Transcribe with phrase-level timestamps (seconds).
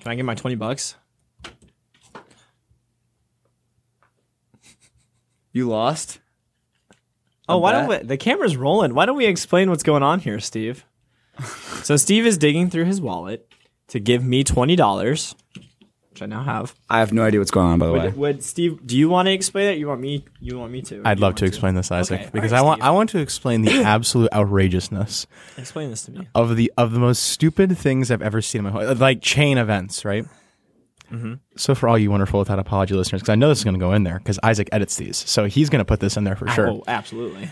[0.00, 0.94] Can I get my twenty bucks?
[5.52, 6.20] You lost.
[7.48, 7.96] Oh, why don't we?
[7.98, 8.94] The camera's rolling.
[8.94, 10.84] Why don't we explain what's going on here, Steve?
[11.82, 13.50] so Steve is digging through his wallet
[13.88, 15.34] to give me twenty dollars,
[16.20, 16.74] which I now have.
[16.90, 17.78] I have no idea what's going on.
[17.78, 18.84] By the way, Would, would Steve?
[18.86, 19.78] Do you want to explain it?
[19.78, 20.24] You want me?
[20.40, 21.02] You want me to?
[21.04, 22.30] I'd love to want explain this, Isaac, Okay.
[22.32, 22.86] because All right, I want Steve.
[22.86, 25.26] I want to explain the absolute outrageousness
[25.56, 26.28] Explain this to me.
[26.34, 29.58] of the of the most stupid things I've ever seen in my whole like chain
[29.58, 30.24] events, right?
[31.12, 31.34] Mm-hmm.
[31.56, 33.80] So for all you wonderful without apology listeners, because I know this is going to
[33.80, 36.36] go in there because Isaac edits these, so he's going to put this in there
[36.36, 36.68] for sure.
[36.68, 37.48] Oh, absolutely.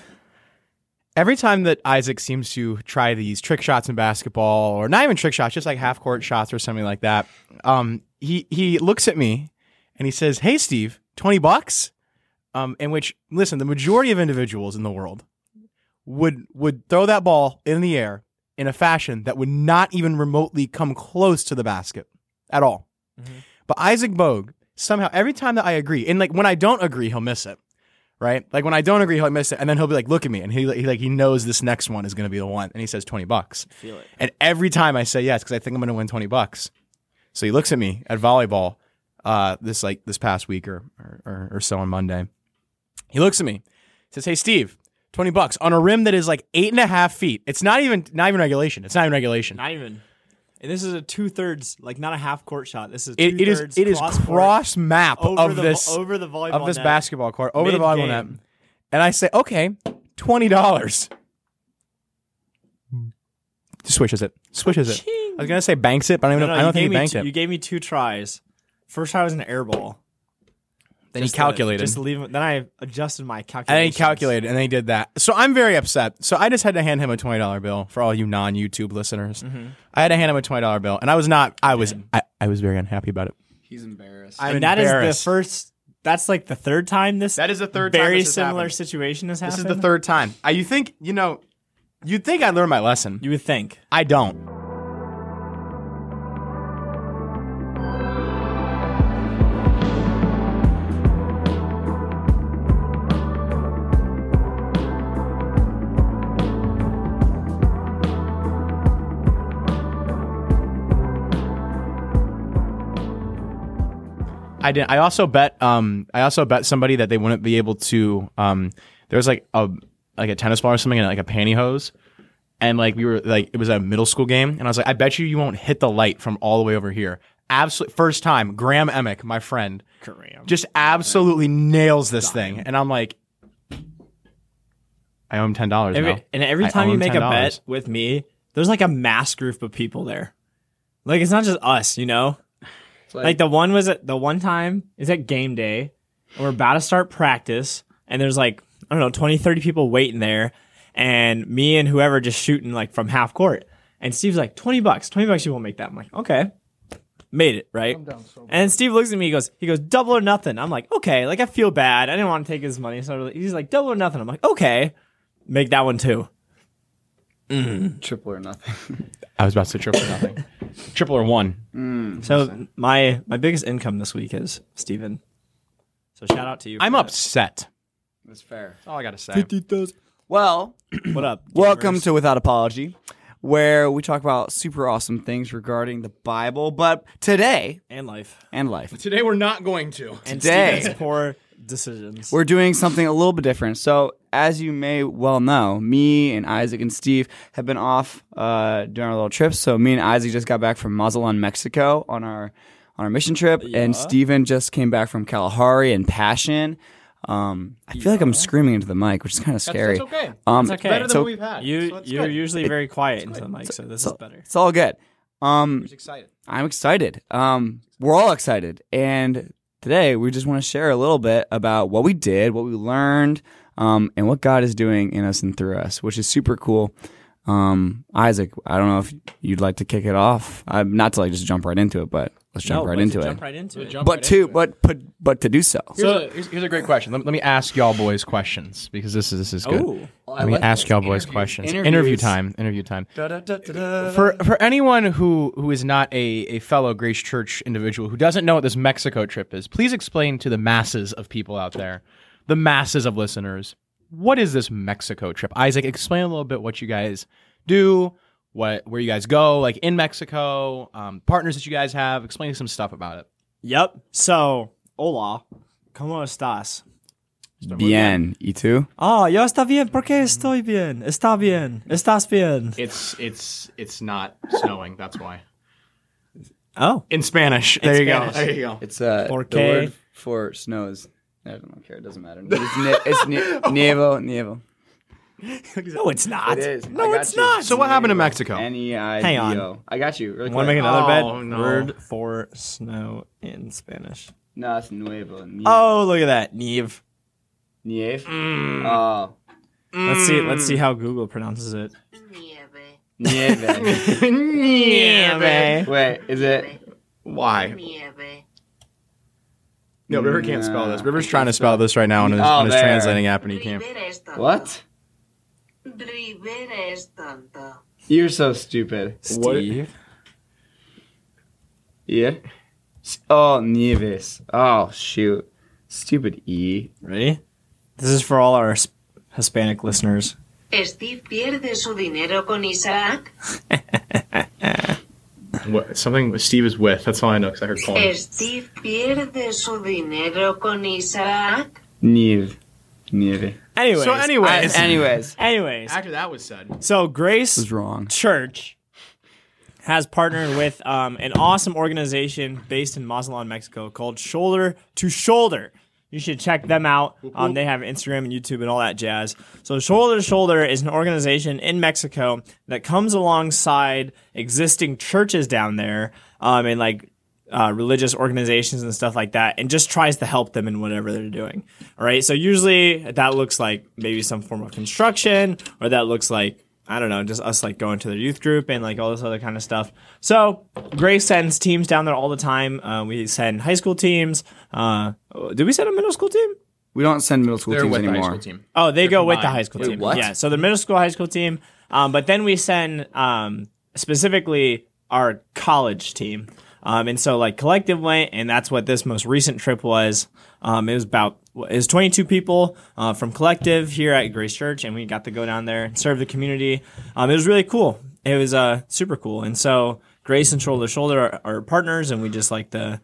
[1.16, 5.16] Every time that Isaac seems to try these trick shots in basketball, or not even
[5.16, 7.26] trick shots, just like half court shots or something like that,
[7.64, 9.50] um, he he looks at me
[9.96, 11.92] and he says, "Hey, Steve, twenty bucks."
[12.54, 15.24] Um, in which, listen, the majority of individuals in the world
[16.06, 18.24] would would throw that ball in the air
[18.56, 22.08] in a fashion that would not even remotely come close to the basket
[22.50, 22.88] at all.
[23.66, 27.08] But Isaac Bogue somehow every time that I agree, and like when I don't agree,
[27.08, 27.58] he'll miss it.
[28.18, 28.46] Right?
[28.50, 30.30] Like when I don't agree, he'll miss it, and then he'll be like, "Look at
[30.30, 32.46] me," and he, he like he knows this next one is going to be the
[32.46, 33.66] one, and he says twenty bucks.
[33.68, 34.06] Feel it.
[34.18, 36.70] And every time I say yes because I think I'm going to win twenty bucks,
[37.36, 38.76] so he looks at me at volleyball
[39.22, 42.26] uh, this like this past week or, or or so on Monday.
[43.08, 43.62] He looks at me,
[44.10, 44.78] says, "Hey Steve,
[45.12, 47.42] twenty bucks on a rim that is like eight and a half feet.
[47.46, 48.86] It's not even not even regulation.
[48.86, 49.58] It's not even regulation.
[49.58, 50.00] Not even.
[50.62, 52.90] And this is a two thirds, like not a half court shot.
[52.90, 55.90] This is two It, it is thirds it is cross cross map of the, this
[55.90, 56.84] over the volleyball of this net.
[56.84, 58.24] basketball court over the volleyball net.
[58.24, 58.40] Mid-game.
[58.92, 59.76] And I say, okay,
[60.16, 61.10] twenty dollars.
[63.84, 64.32] Swishes it.
[64.52, 65.06] Swishes it.
[65.38, 66.72] I was gonna say banks it, but I don't, No, know, no, I don't you
[66.72, 67.24] think gave he banked two, it.
[67.26, 68.40] You gave me two tries.
[68.88, 69.98] First try was an air ball.
[71.12, 71.78] then he Just to- calculated.
[71.80, 72.20] just to leave.
[72.20, 73.84] it- Then I adjusted my calculation.
[73.84, 75.10] And he calculated, and then he did that.
[75.18, 76.22] So I'm very upset.
[76.24, 78.54] So I just had to hand him a twenty dollar bill for all you non
[78.54, 79.42] YouTube listeners.
[79.42, 79.68] Mm-hmm.
[79.94, 81.58] I had to hand him a twenty dollar bill, and I was not.
[81.62, 81.94] I was.
[82.12, 83.34] I, I was very unhappy about it.
[83.62, 84.42] he's embarrassed.
[84.42, 85.72] I'm And that is the first.
[86.02, 87.36] That's like the third time this.
[87.36, 88.74] That is the third time very this similar happened.
[88.74, 90.34] situation has This is the third time.
[90.44, 91.40] I, you think you know?
[92.04, 93.18] You'd think I learned my lesson.
[93.22, 93.80] You would think.
[93.90, 94.36] I don't.
[114.66, 114.90] I didn't.
[114.90, 115.62] I also bet.
[115.62, 118.28] Um, I also bet somebody that they wouldn't be able to.
[118.36, 118.70] Um,
[119.08, 119.70] there was like a
[120.18, 121.92] like a tennis ball or something and like a pantyhose,
[122.60, 124.88] and like we were like it was a middle school game, and I was like,
[124.88, 127.20] I bet you you won't hit the light from all the way over here.
[127.48, 128.56] Absolute first time.
[128.56, 130.46] Graham Emick, my friend, Kareem.
[130.46, 133.14] just absolutely nails this thing, and I'm like,
[135.30, 136.18] I owe him ten dollars now.
[136.32, 137.30] And every I time owe you him make a $10.
[137.30, 138.24] bet with me,
[138.54, 140.34] there's like a mass group of people there.
[141.04, 142.36] Like it's not just us, you know.
[143.24, 145.92] Like, the one was at the one time is at game day.
[146.34, 149.90] And we're about to start practice, and there's like I don't know 20, 30 people
[149.90, 150.52] waiting there,
[150.94, 153.64] and me and whoever just shooting like from half court.
[154.00, 155.88] And Steve's like twenty bucks, twenty bucks, you won't make that.
[155.88, 156.50] I'm like okay,
[157.32, 157.96] made it right.
[158.48, 160.58] and Steve looks at me, he goes, he goes double or nothing.
[160.58, 162.10] I'm like okay, like I feel bad.
[162.10, 164.20] I didn't want to take his money, so he's like double or nothing.
[164.20, 164.94] I'm like okay,
[165.46, 166.28] make that one too.
[167.48, 168.00] Mm.
[168.00, 169.10] triple or nothing.
[169.38, 170.44] I was about to say triple or nothing,
[170.94, 171.56] triple or one.
[171.74, 172.24] Mm.
[172.24, 175.20] So my my biggest income this week is Steven.
[176.14, 176.78] So shout out to you.
[176.80, 176.98] I'm that.
[177.00, 177.68] upset.
[178.24, 178.74] That's fair.
[178.78, 179.44] That's all I gotta say.
[180.28, 180.74] Well,
[181.12, 181.44] What up?
[181.52, 182.04] welcome gamers?
[182.04, 182.96] to Without Apology,
[183.42, 188.68] where we talk about super awesome things regarding the Bible, but today and life and
[188.70, 188.96] life.
[188.98, 190.10] Today we're not going to.
[190.26, 190.80] and Today.
[190.80, 192.30] Steven's poor decisions.
[192.32, 193.78] We're doing something a little bit different.
[193.78, 198.84] So, as you may well know, me and Isaac and Steve have been off uh,
[198.86, 199.58] during our little trips.
[199.58, 202.52] So, me and Isaac just got back from Mazatlan, Mexico, on our
[202.98, 206.78] on our mission trip, and Steven just came back from Kalahari and Passion.
[207.28, 209.98] Um, I feel like I'm screaming into the mic, which is kind of scary.
[209.98, 210.32] That's okay.
[210.46, 210.88] Um, It's okay.
[210.88, 211.62] Better than So- what we've had.
[211.64, 212.34] you so you're good.
[212.34, 214.36] usually very quiet into the mic, so this is better.
[214.36, 214.96] It's all good.
[215.42, 216.30] Um, excited.
[216.48, 217.20] I'm excited.
[217.30, 219.52] Um, we're all excited, and
[219.86, 222.72] today we just want to share a little bit about what we did, what we
[222.72, 223.40] learned,
[223.78, 226.92] um, and what God is doing in us and through us, which is super cool.
[227.46, 230.64] Um, Isaac, I don't know if you'd like to kick it off.
[230.66, 233.20] I'm not to like just jump right into it, but let's jump No, right into
[233.20, 233.22] it.
[233.22, 234.04] Jump right into it.
[234.04, 235.80] but to but but but to do so.
[235.96, 237.12] Here's, a, here's, here's a great question.
[237.12, 239.82] Let, let me ask y'all boys questions because this is this is good.
[240.28, 241.68] Oh, Let me ask y'all boys questions.
[241.70, 241.86] Interviews.
[241.86, 242.54] Interview time.
[242.58, 243.06] Interview time.
[243.14, 248.44] For for anyone who who is not a, a fellow Grace Church individual who doesn't
[248.44, 252.02] know what this Mexico trip is, please explain to the masses of people out there,
[252.46, 253.76] the masses of listeners,
[254.10, 255.52] what is this Mexico trip?
[255.56, 257.26] Isaac, explain a little bit what you guys
[257.66, 258.14] do,
[258.56, 262.24] what where you guys go, like in Mexico, um, partners that you guys have.
[262.24, 263.26] Explain some stuff about it.
[263.62, 263.98] Yep.
[264.12, 265.44] So, hola,
[265.94, 266.82] ¿cómo estás?
[267.60, 268.34] Bien.
[268.40, 268.86] ¿Y tú?
[268.98, 271.02] Oh, yo está bien porque estoy bien.
[271.02, 271.82] Está bien.
[271.88, 272.74] Estás bien.
[272.78, 274.96] It's it's it's not snowing.
[274.96, 275.40] That's why.
[276.76, 277.04] Oh.
[277.10, 277.78] In Spanish.
[277.82, 278.30] There you go.
[278.30, 278.78] There you go.
[278.82, 279.68] It's uh, Por the qué?
[279.68, 281.08] word for snow is.
[281.44, 281.96] I don't care.
[281.96, 282.42] It doesn't matter.
[282.44, 284.20] It's, ne- it's ne- nievo.
[284.20, 284.60] Nievo.
[285.42, 286.58] No, it's not.
[286.58, 286.88] It is.
[286.88, 287.42] No, it's you.
[287.42, 287.64] not.
[287.64, 288.56] So what happened in Mexico?
[288.56, 289.58] N i Hang on.
[289.58, 289.82] o.
[289.86, 290.32] I got you.
[290.32, 291.24] Really Want to make another bet?
[291.24, 291.58] Oh, no.
[291.58, 294.30] Word for snow in Spanish.
[294.54, 295.44] No, it's nuevo.
[295.44, 295.66] Nieve.
[295.66, 296.54] Oh, look at that.
[296.54, 297.02] Neve.
[297.84, 298.24] Nieve.
[298.24, 298.86] Mm.
[298.86, 299.34] Oh.
[299.92, 300.40] Let's see.
[300.40, 301.92] Let's see how Google pronounces it.
[302.30, 302.68] Nieve,
[303.18, 304.22] Nieve.
[304.22, 305.88] Nieve.
[305.88, 306.82] Wait, is it?
[307.22, 307.72] Why?
[307.72, 308.12] nieve,
[310.08, 311.02] No, River can't spell this.
[311.02, 313.52] River's trying to spell this right now on his, Oh, on his translating app, and
[313.52, 313.82] he can't.
[313.82, 314.40] Rivera es tonto.
[314.40, 314.82] What?
[315.94, 317.78] Rivera tonto.
[318.08, 319.18] You're so stupid.
[319.20, 319.94] Steve.
[322.06, 322.34] Yeah.
[323.30, 324.42] Oh, Nieves.
[324.52, 325.50] Oh, shoot.
[325.88, 326.90] Stupid E.
[327.00, 327.40] Ready?
[327.96, 328.76] This is for all our
[329.34, 330.36] Hispanic listeners.
[330.84, 333.32] Steve pierde su dinero con Isaac.
[335.68, 337.04] What, something Steve is with.
[337.04, 338.14] That's all I know because I heard Colin.
[338.14, 341.80] Steve pierde su dinero con Isaac.
[342.00, 342.56] Nieve.
[343.10, 343.56] Nieve.
[343.76, 344.04] Anyways.
[344.04, 345.36] So anyways, Anyways.
[345.38, 345.90] anyways.
[345.90, 348.06] after that was said, So Grace was wrong.
[348.08, 348.76] Church
[349.82, 355.72] has partnered with um, an awesome organization based in Mazatlan, Mexico called Shoulder to Shoulder.
[356.10, 357.16] You should check them out.
[357.34, 359.36] Um, they have Instagram and YouTube and all that jazz.
[359.64, 365.76] So Shoulder to Shoulder is an organization in Mexico that comes alongside existing churches down
[365.76, 367.10] there um, and like
[367.50, 371.12] uh, religious organizations and stuff like that, and just tries to help them in whatever
[371.12, 371.64] they're doing.
[371.98, 372.24] All right.
[372.24, 377.00] So usually that looks like maybe some form of construction, or that looks like I
[377.00, 379.38] don't know, just us like going to their youth group and like all this other
[379.38, 379.90] kind of stuff.
[380.20, 380.66] So
[380.96, 382.80] Grace sends teams down there all the time.
[382.80, 384.44] Uh, we send high school teams.
[384.72, 385.12] Uh,
[385.54, 386.54] did we send a middle school team?
[386.94, 388.30] We don't send middle school they're teams with the high anymore.
[388.30, 388.64] school team.
[388.74, 389.98] Oh, they go with the high school Wait, team.
[389.98, 390.16] what?
[390.16, 391.58] Yeah, so the middle school, high school team.
[391.90, 393.66] Um, but then we send um,
[393.96, 396.48] specifically our college team.
[396.86, 400.28] Um, and so like collective went, and that's what this most recent trip was.
[400.62, 404.94] Um, it was about was 22 people uh, from collective here at Grace Church, and
[404.94, 406.82] we got to go down there and serve the community.
[407.16, 408.00] Um, it was really cool.
[408.24, 409.42] It was uh, super cool.
[409.42, 413.00] And so Grace and Shoulder to Shoulder are, are partners, and we just like the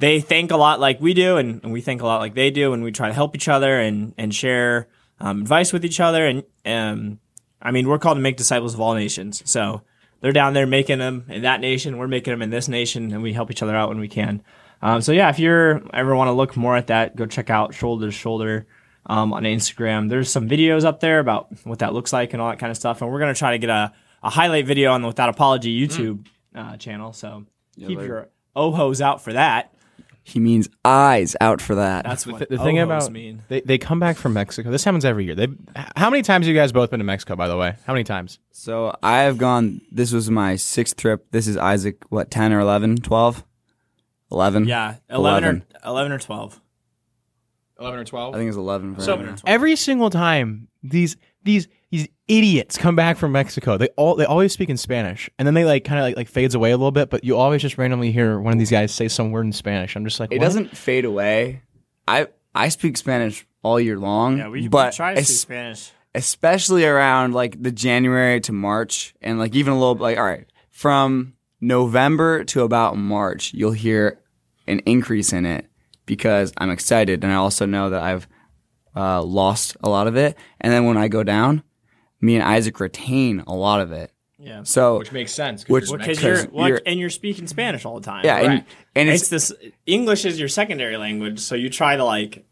[0.00, 2.50] they think a lot like we do, and, and we think a lot like they
[2.50, 4.88] do, and we try to help each other and and share
[5.18, 6.26] um, advice with each other.
[6.26, 7.20] And um,
[7.62, 9.42] I mean, we're called to make disciples of all nations.
[9.50, 9.80] So
[10.24, 11.98] they're down there making them in that nation.
[11.98, 14.42] We're making them in this nation, and we help each other out when we can.
[14.80, 17.74] Um, so yeah, if you're ever want to look more at that, go check out
[17.74, 18.66] Shoulder to Shoulder
[19.04, 20.08] um, on Instagram.
[20.08, 22.78] There's some videos up there about what that looks like and all that kind of
[22.78, 23.02] stuff.
[23.02, 23.92] And we're gonna try to get a,
[24.22, 27.12] a highlight video on the Without Apology YouTube uh, channel.
[27.12, 27.44] So
[27.78, 28.06] keep later.
[28.06, 29.73] your ohos out for that.
[30.26, 32.04] He means eyes out for that.
[32.04, 33.42] That's what The, the thing ohos about mean.
[33.48, 34.70] they they come back from Mexico.
[34.70, 35.34] This happens every year.
[35.34, 35.48] They
[35.96, 37.36] how many times have you guys both been to Mexico?
[37.36, 38.38] By the way, how many times?
[38.50, 39.82] so I have gone.
[39.92, 41.26] This was my sixth trip.
[41.30, 42.02] This is Isaac.
[42.08, 42.96] What, 10 or 11?
[42.98, 43.44] 12?
[44.32, 44.64] 11?
[44.66, 45.66] Yeah, 11, 11.
[45.84, 46.60] or 11 or 12.
[47.78, 48.34] Eleven or twelve.
[48.34, 48.94] I think it's 11.
[48.94, 49.34] For So right now.
[49.46, 54.52] every single time these these these idiots come back from Mexico, they all they always
[54.52, 56.90] speak in Spanish, and then they like kind of like like fades away a little
[56.90, 57.08] bit.
[57.08, 59.94] But you always just randomly hear one of these guys say some word in Spanish.
[59.94, 60.44] I'm just like, it what?
[60.44, 61.62] doesn't fade away.
[62.08, 64.38] I I speak Spanish all year long.
[64.38, 65.92] Yeah, we, but we try to es- speak Spanish.
[66.14, 70.46] especially around like the January to March, and like even a little like all right
[70.70, 74.18] from November to about March, you'll hear
[74.66, 75.66] an increase in it
[76.06, 78.26] because I'm excited, and I also know that I've
[78.96, 80.36] uh, lost a lot of it.
[80.60, 81.62] And then when I go down,
[82.24, 84.10] me and Isaac retain a lot of it.
[84.38, 84.62] Yeah.
[84.64, 85.66] So which makes sense.
[85.68, 88.24] Which- Because Because you're, well, you're- and you're speaking Spanish all the time.
[88.24, 88.66] yeah, and, Right.
[88.94, 89.52] and it's, it's, this
[89.86, 92.44] English is your secondary language, so you try to like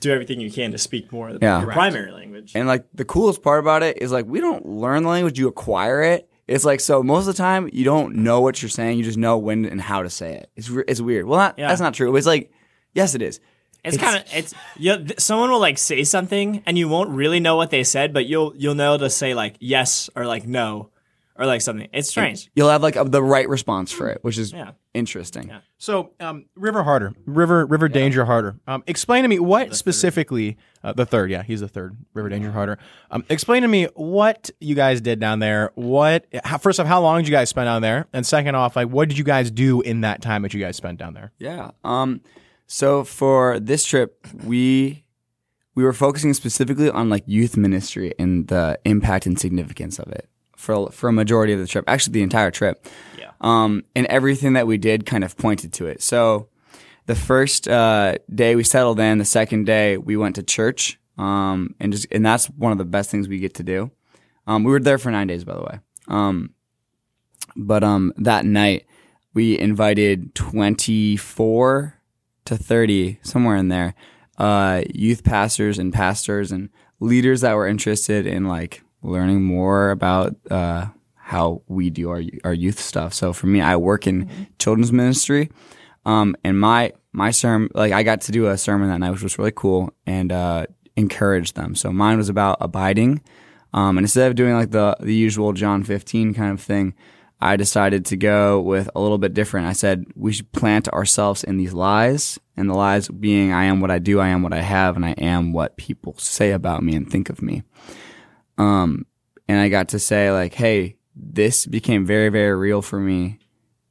[0.00, 1.56] do everything you can to speak more of the Yeah.
[1.58, 1.76] your Correct.
[1.76, 2.52] primary language.
[2.54, 5.46] And like the coolest part about it is like we don't learn the language, you
[5.48, 6.28] acquire it.
[6.48, 9.18] It's like so most of the time you don't know what you're saying, you just
[9.18, 10.50] know when and how to say it.
[10.56, 11.26] It's re- it's weird.
[11.26, 11.68] Well, not, Yeah.
[11.68, 12.14] that's not true.
[12.16, 12.50] It's like
[12.94, 13.40] yes, it is.
[13.86, 14.96] It's, kind of it's yeah.
[14.96, 18.26] th- someone will like say something and you won't really know what they said, but
[18.26, 20.90] you'll you'll know to say like yes or like no
[21.38, 21.88] or like something.
[21.92, 22.50] It's strange.
[22.54, 24.70] You'll have like a, the right response for it, which is Yeah.
[24.94, 25.52] interesting.
[25.76, 28.56] So, um, River Harder, River River Danger Harder.
[28.66, 31.30] Um, explain to me what specifically uh, the third.
[31.30, 31.94] Yeah, he's the third.
[32.14, 32.78] River Danger Harder.
[33.10, 35.72] Um, explain to me what you guys did down there.
[35.74, 38.06] What how, first off, how long did you guys spend down there?
[38.14, 40.76] And second off, like what did you guys do in that time that you guys
[40.76, 41.32] spent down there?
[41.38, 41.72] Yeah.
[41.84, 42.22] Um.
[42.66, 45.04] So for this trip, we
[45.74, 50.28] we were focusing specifically on like youth ministry and the impact and significance of it.
[50.56, 51.84] for for a majority of the trip.
[51.86, 52.86] Actually, the entire trip.
[53.18, 53.30] Yeah.
[53.40, 56.02] Um, and everything that we did kind of pointed to it.
[56.02, 56.48] So
[57.04, 59.18] the first uh, day we settled in.
[59.18, 60.98] The second day we went to church.
[61.18, 63.90] Um, and just and that's one of the best things we get to do.
[64.46, 65.80] Um, we were there for nine days, by the way.
[66.08, 66.54] Um,
[67.54, 68.86] but um, that night
[69.34, 71.95] we invited twenty four
[72.46, 73.94] to thirty, somewhere in there,
[74.38, 80.34] uh, youth pastors and pastors and leaders that were interested in like learning more about
[80.50, 83.12] uh, how we do our our youth stuff.
[83.14, 85.50] So for me, I work in children's ministry,
[86.04, 89.22] um, and my my sermon, like I got to do a sermon that night, which
[89.22, 91.74] was really cool, and uh, encourage them.
[91.74, 93.22] So mine was about abiding,
[93.72, 96.94] um, and instead of doing like the the usual John fifteen kind of thing.
[97.40, 99.66] I decided to go with a little bit different.
[99.66, 103.80] I said we should plant ourselves in these lies, and the lies being I am
[103.80, 106.82] what I do, I am what I have, and I am what people say about
[106.82, 107.62] me and think of me.
[108.58, 109.06] Um,
[109.48, 113.38] and I got to say like, hey, this became very, very real for me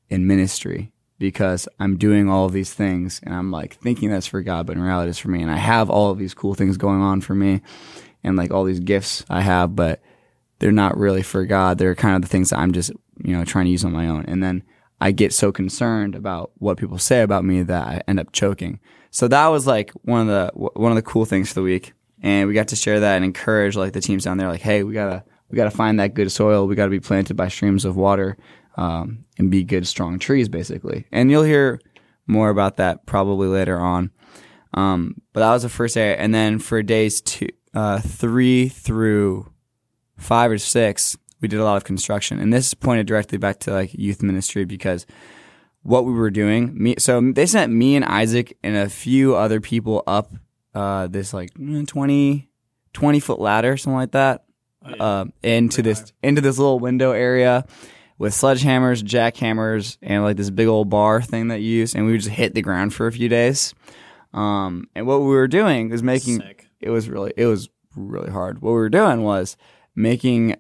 [0.10, 4.68] in ministry because I'm doing all these things and I'm like thinking that's for God,
[4.68, 5.42] but in reality it's for me.
[5.42, 7.62] And I have all of these cool things going on for me
[8.24, 10.02] and like all these gifts I have, but
[10.60, 11.78] they're not really for God.
[11.78, 12.92] They're kind of the things that I'm just,
[13.24, 14.26] you know, trying to use on my own.
[14.28, 14.64] And then
[15.00, 18.80] I get so concerned about what people say about me that I end up choking.
[19.12, 21.94] So that was like one of the one of the cool things for the week,
[22.22, 24.84] and we got to share that and encourage like the teams down there, like, hey,
[24.84, 26.68] we gotta we gotta find that good soil.
[26.68, 28.38] We gotta be planted by streams of water,
[28.78, 31.08] um, and be good, strong trees, basically.
[31.12, 31.80] And you'll hear
[32.28, 34.12] more about that probably later on.
[34.74, 39.52] Um, but that was the first day, and then for days two, uh, three through
[40.18, 43.72] five or six, we did a lot of construction, and this pointed directly back to
[43.72, 45.06] like youth ministry because
[45.86, 46.72] what we were doing.
[46.76, 50.34] Me, so they sent me and Isaac and a few other people up
[50.74, 52.50] uh, this like mm, 20,
[52.94, 54.46] 20 foot ladder, something like that,
[55.00, 57.66] uh, into this into this little window area
[58.18, 62.14] with sledgehammers, jackhammers, and like this big old bar thing that you use, and we
[62.14, 63.74] would just hit the ground for a few days.
[64.34, 66.68] Um, and what we were doing was making Sick.
[66.82, 68.62] it was really it was really hard.
[68.62, 69.56] What we were doing was
[69.96, 70.56] making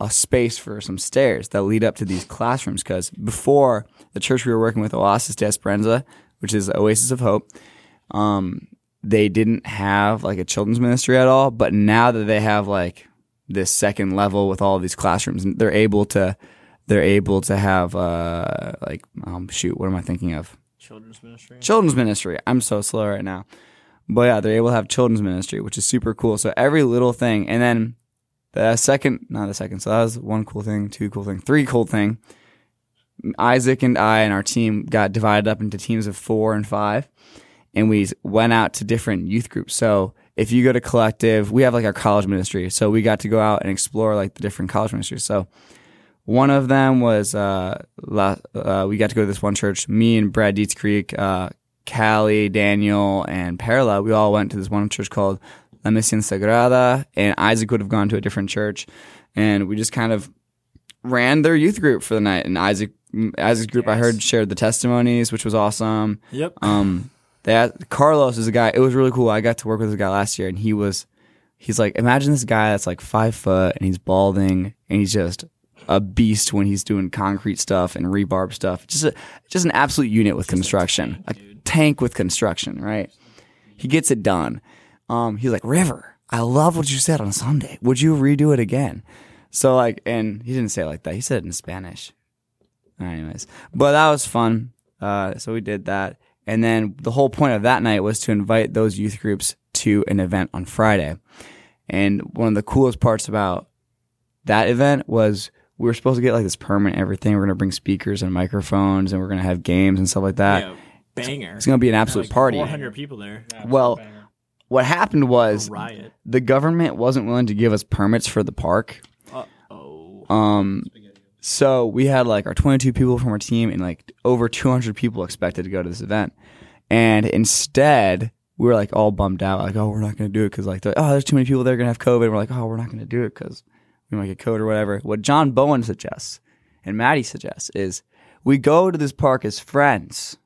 [0.00, 4.44] a space for some stairs that lead up to these classrooms because before the church
[4.44, 6.04] we were working with, Oasis de Esperanza,
[6.40, 7.48] which is Oasis of Hope,
[8.10, 8.68] um,
[9.02, 11.50] they didn't have like a children's ministry at all.
[11.50, 13.06] But now that they have like
[13.48, 16.36] this second level with all of these classrooms, they're able to
[16.88, 20.56] they're able to have uh, like um, shoot, what am I thinking of?
[20.78, 21.58] Children's ministry.
[21.60, 22.38] children's ministry.
[22.46, 23.44] I'm so slow right now.
[24.08, 26.38] But yeah, they're able to have children's ministry, which is super cool.
[26.38, 27.96] So every little thing, and then
[28.56, 29.80] the second, not the second.
[29.80, 32.18] So that was one cool thing, two cool thing, three cool thing.
[33.38, 37.08] Isaac and I and our team got divided up into teams of four and five,
[37.74, 39.74] and we went out to different youth groups.
[39.74, 42.68] So if you go to collective, we have like our college ministry.
[42.70, 45.24] So we got to go out and explore like the different college ministries.
[45.24, 45.48] So
[46.24, 49.88] one of them was uh, uh, we got to go to this one church.
[49.88, 51.50] Me and Brad Dietz Creek, uh,
[51.86, 54.02] Callie, Daniel, and Perla.
[54.02, 55.38] We all went to this one church called
[55.86, 58.86] La Misión Sagrada, and Isaac would have gone to a different church,
[59.36, 60.28] and we just kind of
[61.04, 62.44] ran their youth group for the night.
[62.44, 62.90] And Isaac,
[63.38, 66.20] Isaac's group, I heard shared the testimonies, which was awesome.
[66.32, 66.54] Yep.
[66.62, 67.10] Um,
[67.44, 68.72] that Carlos is a guy.
[68.74, 69.28] It was really cool.
[69.28, 71.06] I got to work with this guy last year, and he was,
[71.56, 75.44] he's like, imagine this guy that's like five foot and he's balding and he's just
[75.88, 78.88] a beast when he's doing concrete stuff and rebar stuff.
[78.88, 79.14] Just a,
[79.48, 83.12] just an absolute unit with construction, a tank with construction, right?
[83.76, 84.60] He gets it done.
[85.08, 87.78] Um, he's like, River, I love what you said on Sunday.
[87.82, 89.02] Would you redo it again?
[89.50, 91.14] So like, and he didn't say it like that.
[91.14, 92.12] He said it in Spanish.
[93.00, 94.72] Anyways, but that was fun.
[95.00, 96.18] Uh, so we did that.
[96.46, 100.04] And then the whole point of that night was to invite those youth groups to
[100.08, 101.16] an event on Friday.
[101.88, 103.68] And one of the coolest parts about
[104.44, 107.34] that event was we were supposed to get like this permit and everything.
[107.34, 110.22] We're going to bring speakers and microphones and we're going to have games and stuff
[110.22, 110.62] like that.
[110.62, 110.76] yeah,
[111.14, 111.54] banger.
[111.56, 112.56] It's going to be an absolute party.
[112.58, 113.44] 400 people there.
[113.66, 114.00] Well,
[114.68, 116.12] what happened was Riot.
[116.24, 119.00] the government wasn't willing to give us permits for the park.
[119.70, 120.24] Oh.
[120.28, 120.84] Um,
[121.40, 125.22] so we had like our 22 people from our team and like over 200 people
[125.22, 126.32] expected to go to this event.
[126.90, 130.44] And instead, we were like all bummed out, like, oh, we're not going to do
[130.44, 132.30] it because like, they're like, oh, there's too many people there going to have COVID.
[132.30, 133.62] we're like, oh, we're not going to do it because
[134.10, 134.98] we might get COVID or whatever.
[135.02, 136.40] What John Bowen suggests
[136.84, 138.02] and Maddie suggests is
[138.44, 140.36] we go to this park as friends.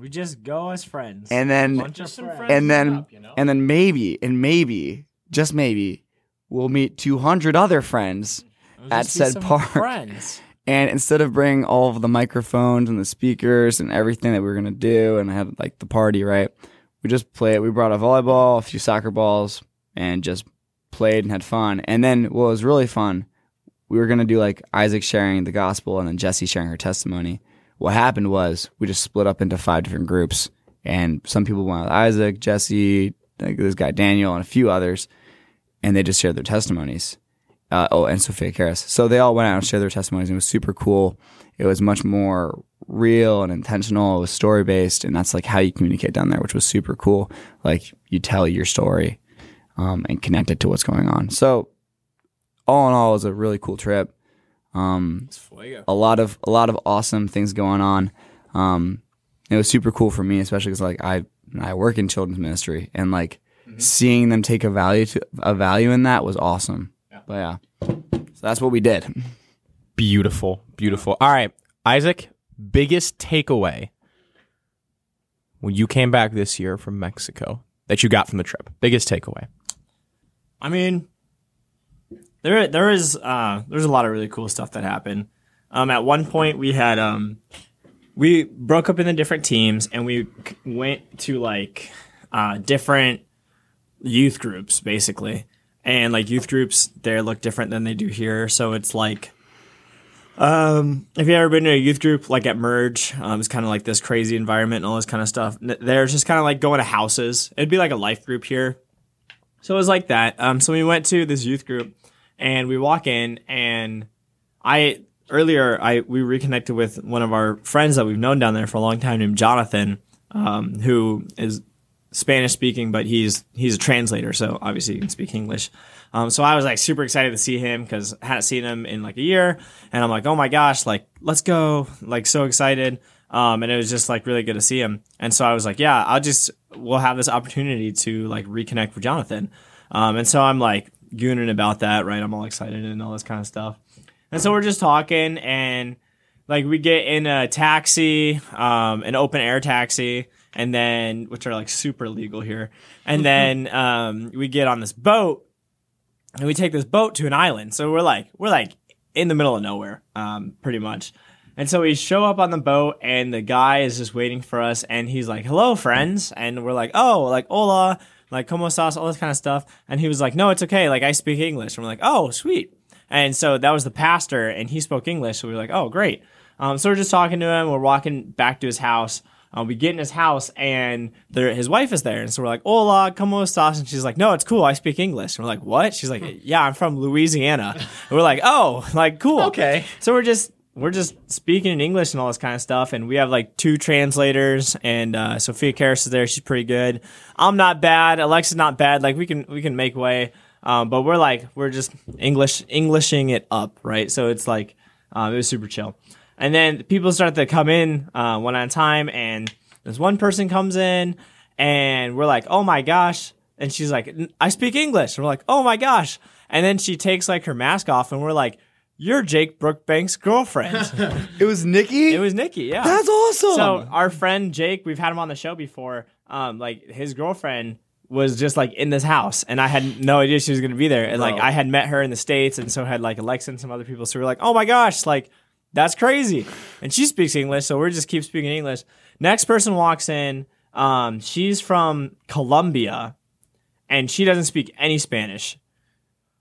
[0.00, 1.30] We just go as friends.
[1.30, 2.40] And then Bunch of friends.
[2.48, 6.04] and then and then maybe and maybe just maybe
[6.48, 8.42] we'll meet 200 other friends
[8.78, 9.68] It'll at said park.
[9.68, 10.40] Friends.
[10.66, 14.46] and instead of bringing all of the microphones and the speakers and everything that we
[14.48, 16.48] were gonna do and I had like the party right
[17.02, 19.62] we just played we brought a volleyball a few soccer balls
[19.94, 20.46] and just
[20.90, 23.26] played and had fun and then what was really fun
[23.90, 27.42] we were gonna do like Isaac sharing the gospel and then Jesse sharing her testimony.
[27.80, 30.50] What happened was we just split up into five different groups,
[30.84, 35.08] and some people went with Isaac, Jesse, like this guy Daniel, and a few others,
[35.82, 37.16] and they just shared their testimonies.
[37.70, 38.86] Uh, oh, and Sophia Karras.
[38.86, 40.28] So they all went out and shared their testimonies.
[40.28, 41.18] And it was super cool.
[41.56, 44.18] It was much more real and intentional.
[44.18, 46.94] It was story based, and that's like how you communicate down there, which was super
[46.94, 47.32] cool.
[47.64, 49.20] Like you tell your story
[49.78, 51.30] um, and connect it to what's going on.
[51.30, 51.70] So
[52.68, 54.14] all in all, it was a really cool trip.
[54.74, 55.28] Um,
[55.88, 58.12] a lot of a lot of awesome things going on.
[58.54, 59.02] Um,
[59.50, 61.24] it was super cool for me, especially because like I
[61.60, 63.40] I work in children's ministry, and like
[63.78, 66.92] seeing them take a value to a value in that was awesome.
[67.26, 69.06] But yeah, so that's what we did.
[69.96, 71.16] Beautiful, beautiful.
[71.20, 71.52] All right,
[71.84, 72.30] Isaac,
[72.70, 73.90] biggest takeaway
[75.60, 78.70] when you came back this year from Mexico that you got from the trip?
[78.80, 79.46] Biggest takeaway.
[80.60, 81.08] I mean,
[82.42, 85.28] there there is uh, there's a lot of really cool stuff that happened.
[85.70, 87.38] Um, at one point, we had um,
[88.14, 90.26] we broke up into different teams, and we
[90.64, 91.90] went to like
[92.32, 93.22] uh, different
[94.00, 95.46] youth groups, basically.
[95.84, 98.48] And like youth groups, they look different than they do here.
[98.48, 99.30] So it's like,
[100.36, 103.64] um, if you ever been to a youth group like at Merge, um, it's kind
[103.64, 105.56] of like this crazy environment and all this kind of stuff.
[105.60, 107.50] They're just kind of like going to houses.
[107.56, 108.78] It'd be like a life group here.
[109.62, 110.38] So it was like that.
[110.38, 111.94] Um, so we went to this youth group
[112.40, 114.06] and we walk in and
[114.64, 118.66] I earlier I we reconnected with one of our friends that we've known down there
[118.66, 120.00] for a long time named Jonathan,
[120.32, 121.62] um, who is
[122.12, 125.70] Spanish speaking, but he's he's a translator, so obviously he can speak English.
[126.12, 128.84] Um, so I was like super excited to see him because I hadn't seen him
[128.84, 129.58] in like a year,
[129.92, 132.98] and I'm like, oh my gosh, like let's go, like so excited.
[133.30, 135.04] Um, and it was just like really good to see him.
[135.20, 138.96] And so I was like, yeah, I'll just we'll have this opportunity to like reconnect
[138.96, 139.52] with Jonathan.
[139.92, 142.22] Um, and so I'm like gooning about that, right?
[142.22, 143.78] I'm all excited and all this kind of stuff.
[144.32, 145.96] And so we're just talking and
[146.48, 151.54] like we get in a taxi, um, an open air taxi, and then which are
[151.54, 152.70] like super legal here.
[153.06, 155.46] And then um, we get on this boat
[156.34, 157.74] and we take this boat to an island.
[157.74, 158.72] So we're like we're like
[159.14, 161.12] in the middle of nowhere, um, pretty much.
[161.56, 164.62] And so we show up on the boat, and the guy is just waiting for
[164.62, 167.98] us, and he's like, "Hello, friends," and we're like, "Oh, like hola."
[168.30, 170.88] Like como sauce, all this kind of stuff, and he was like, "No, it's okay.
[170.88, 172.72] Like I speak English." And we're like, "Oh, sweet."
[173.08, 175.38] And so that was the pastor, and he spoke English.
[175.38, 176.22] So we were like, "Oh, great."
[176.58, 177.70] Um, so we're just talking to him.
[177.70, 179.22] We're walking back to his house.
[179.52, 182.20] Uh, we get in his house, and there, his wife is there.
[182.20, 184.62] And so we're like, "Hola, como estás?" And she's like, "No, it's cool.
[184.62, 188.22] I speak English." And we're like, "What?" She's like, "Yeah, I'm from Louisiana." And we're
[188.22, 189.84] like, "Oh, like cool." Okay.
[189.98, 193.08] So we're just we're just speaking in English and all this kind of stuff, and
[193.08, 196.26] we have like two translators, and uh, Sophia Karras is there.
[196.26, 197.00] She's pretty good.
[197.36, 198.20] I'm not bad.
[198.20, 199.02] Alexa's not bad.
[199.02, 203.30] Like we can we can make way, um, but we're like we're just English Englishing
[203.30, 204.10] it up, right?
[204.10, 204.76] So it's like
[205.12, 205.96] um, it was super chill.
[206.38, 209.52] And then people start to come in uh, one at a time, and
[209.84, 211.16] this one person comes in,
[211.58, 213.34] and we're like, oh my gosh.
[213.58, 215.18] And she's like, I speak English.
[215.18, 216.18] And we're like, oh my gosh.
[216.48, 218.58] And then she takes like her mask off, and we're like,
[219.02, 220.76] you're Jake Brookbank's girlfriend.
[221.40, 222.14] It was Nikki.
[222.14, 222.84] it was Nikki, yeah.
[222.84, 223.54] That's awesome.
[223.54, 226.04] So our friend Jake, we've had him on the show before.
[226.26, 227.78] Um, like his girlfriend
[228.10, 230.76] was just like in this house, and I had no idea she was going to
[230.76, 231.08] be there.
[231.08, 233.58] And like I had met her in the states, and so had like Alexa and
[233.58, 234.04] some other people.
[234.04, 235.30] So we are like, oh my gosh, like
[235.72, 236.46] that's crazy.
[236.82, 238.84] And she speaks English, so we just keep speaking English.
[239.18, 240.44] Next person walks in.
[240.74, 243.16] Um, she's from Colombia,
[243.88, 245.58] and she doesn't speak any Spanish.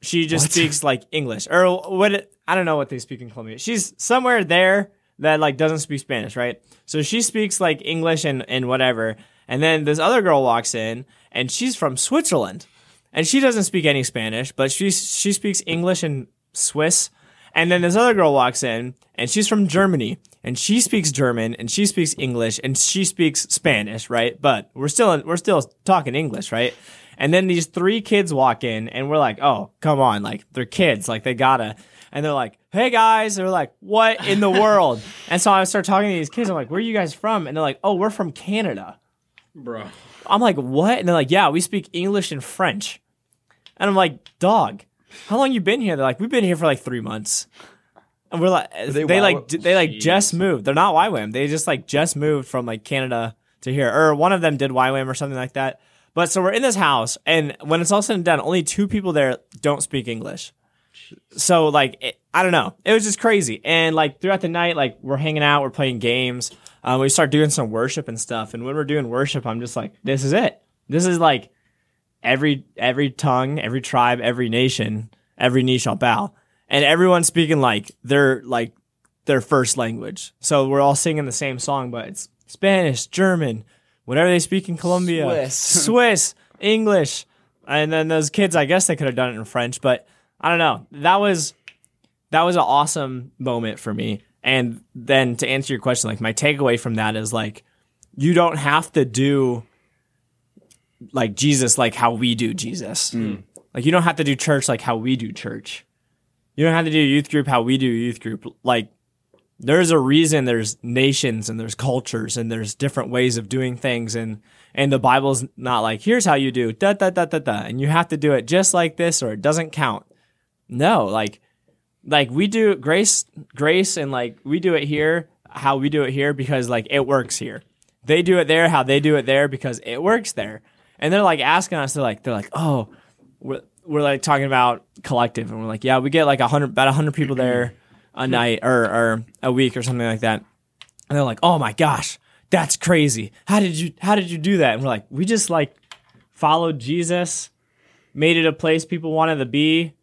[0.01, 2.31] She just speaks like English or what?
[2.49, 3.59] I don't know what they speak in Colombia.
[3.59, 6.59] She's somewhere there that like doesn't speak Spanish, right?
[6.87, 9.17] So she speaks like English and and whatever.
[9.47, 12.65] And then this other girl walks in, and she's from Switzerland,
[13.13, 17.11] and she doesn't speak any Spanish, but she she speaks English and Swiss.
[17.53, 21.53] And then this other girl walks in, and she's from Germany, and she speaks German,
[21.55, 24.41] and she speaks English, and she speaks Spanish, right?
[24.41, 26.73] But we're still in, we're still talking English, right?
[27.15, 30.65] And then these three kids walk in, and we're like, oh, come on, like they're
[30.65, 31.75] kids, like they gotta.
[32.11, 35.01] And they're like, hey guys, they're like, what in the world?
[35.29, 36.49] and so I start talking to these kids.
[36.49, 37.47] I'm like, where are you guys from?
[37.47, 38.99] And they're like, oh, we're from Canada.
[39.55, 39.83] bro.
[40.25, 40.99] I'm like, what?
[40.99, 43.01] And they're like, yeah, we speak English and French.
[43.77, 44.83] And I'm like, dog,
[45.27, 45.95] how long you been here?
[45.95, 47.47] They're like, we've been here for like three months.
[48.31, 49.47] And we're like, they, they like, YWAM?
[49.47, 50.65] d- they like just moved.
[50.65, 51.31] They're not YWAM.
[51.31, 54.69] They just like just moved from like Canada to here, or one of them did
[54.71, 55.79] YWAM or something like that.
[56.13, 58.87] But so we're in this house, and when it's all said and done, only two
[58.87, 60.53] people there don't speak English.
[61.35, 62.75] So like, it, I don't know.
[62.85, 63.61] It was just crazy.
[63.63, 66.51] And like throughout the night, like we're hanging out, we're playing games.
[66.83, 68.53] Um, we start doing some worship and stuff.
[68.53, 70.61] And when we're doing worship, I'm just like, this is it.
[70.87, 71.51] This is like
[72.23, 76.33] every every tongue, every tribe, every nation, every knee shall bow.
[76.67, 78.73] and everyone's speaking like their like
[79.25, 80.33] their first language.
[80.39, 83.65] So we're all singing the same song, but it's Spanish, German,
[84.05, 85.55] whatever they speak in Colombia, Swiss.
[85.85, 87.25] Swiss, English,
[87.67, 88.55] and then those kids.
[88.55, 90.07] I guess they could have done it in French, but
[90.41, 90.87] I don't know.
[90.91, 91.53] That was
[92.31, 94.21] that was an awesome moment for me.
[94.43, 97.63] And then to answer your question, like my takeaway from that is like
[98.15, 99.63] you don't have to do
[101.13, 103.11] like Jesus like how we do Jesus.
[103.11, 103.35] Hmm.
[103.73, 105.85] Like you don't have to do church like how we do church.
[106.55, 108.45] You don't have to do youth group how we do youth group.
[108.63, 108.91] Like
[109.59, 114.15] there's a reason there's nations and there's cultures and there's different ways of doing things
[114.15, 114.41] and
[114.73, 117.81] and the Bible's not like here's how you do da da da da da and
[117.81, 120.05] you have to do it just like this or it doesn't count.
[120.69, 121.41] No, like
[122.05, 126.11] like we do grace grace and like we do it here how we do it
[126.11, 127.63] here because like it works here.
[128.05, 130.61] They do it there how they do it there because it works there.
[130.99, 132.89] And they're like asking us they're like they're like, "Oh,
[133.39, 136.65] we're, we're like talking about collective and we're like, "Yeah, we get like a 100
[136.65, 137.73] about a 100 people there
[138.13, 140.43] a night or or a week or something like that."
[141.09, 143.31] And they're like, "Oh my gosh, that's crazy.
[143.45, 145.73] How did you how did you do that?" And we're like, "We just like
[146.31, 147.49] followed Jesus,
[148.13, 149.93] made it a place people wanted to be."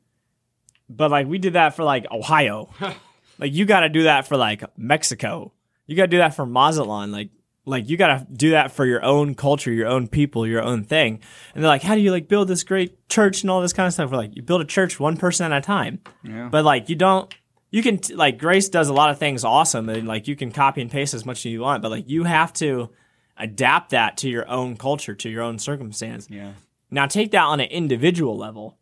[0.88, 2.70] But like we did that for like Ohio.
[3.38, 5.52] like you got to do that for like Mexico.
[5.86, 7.12] You got to do that for Mazatlan.
[7.12, 7.30] Like
[7.64, 10.84] like you got to do that for your own culture, your own people, your own
[10.84, 11.20] thing.
[11.54, 13.86] And they're like, "How do you like build this great church and all this kind
[13.86, 16.48] of stuff?" We're like, "You build a church one person at a time." Yeah.
[16.50, 17.32] But like you don't
[17.70, 20.52] you can t- like Grace does a lot of things awesome and like you can
[20.52, 22.90] copy and paste as much as you want, but like you have to
[23.36, 26.28] adapt that to your own culture, to your own circumstance.
[26.30, 26.52] Yeah.
[26.90, 28.78] Now take that on an individual level.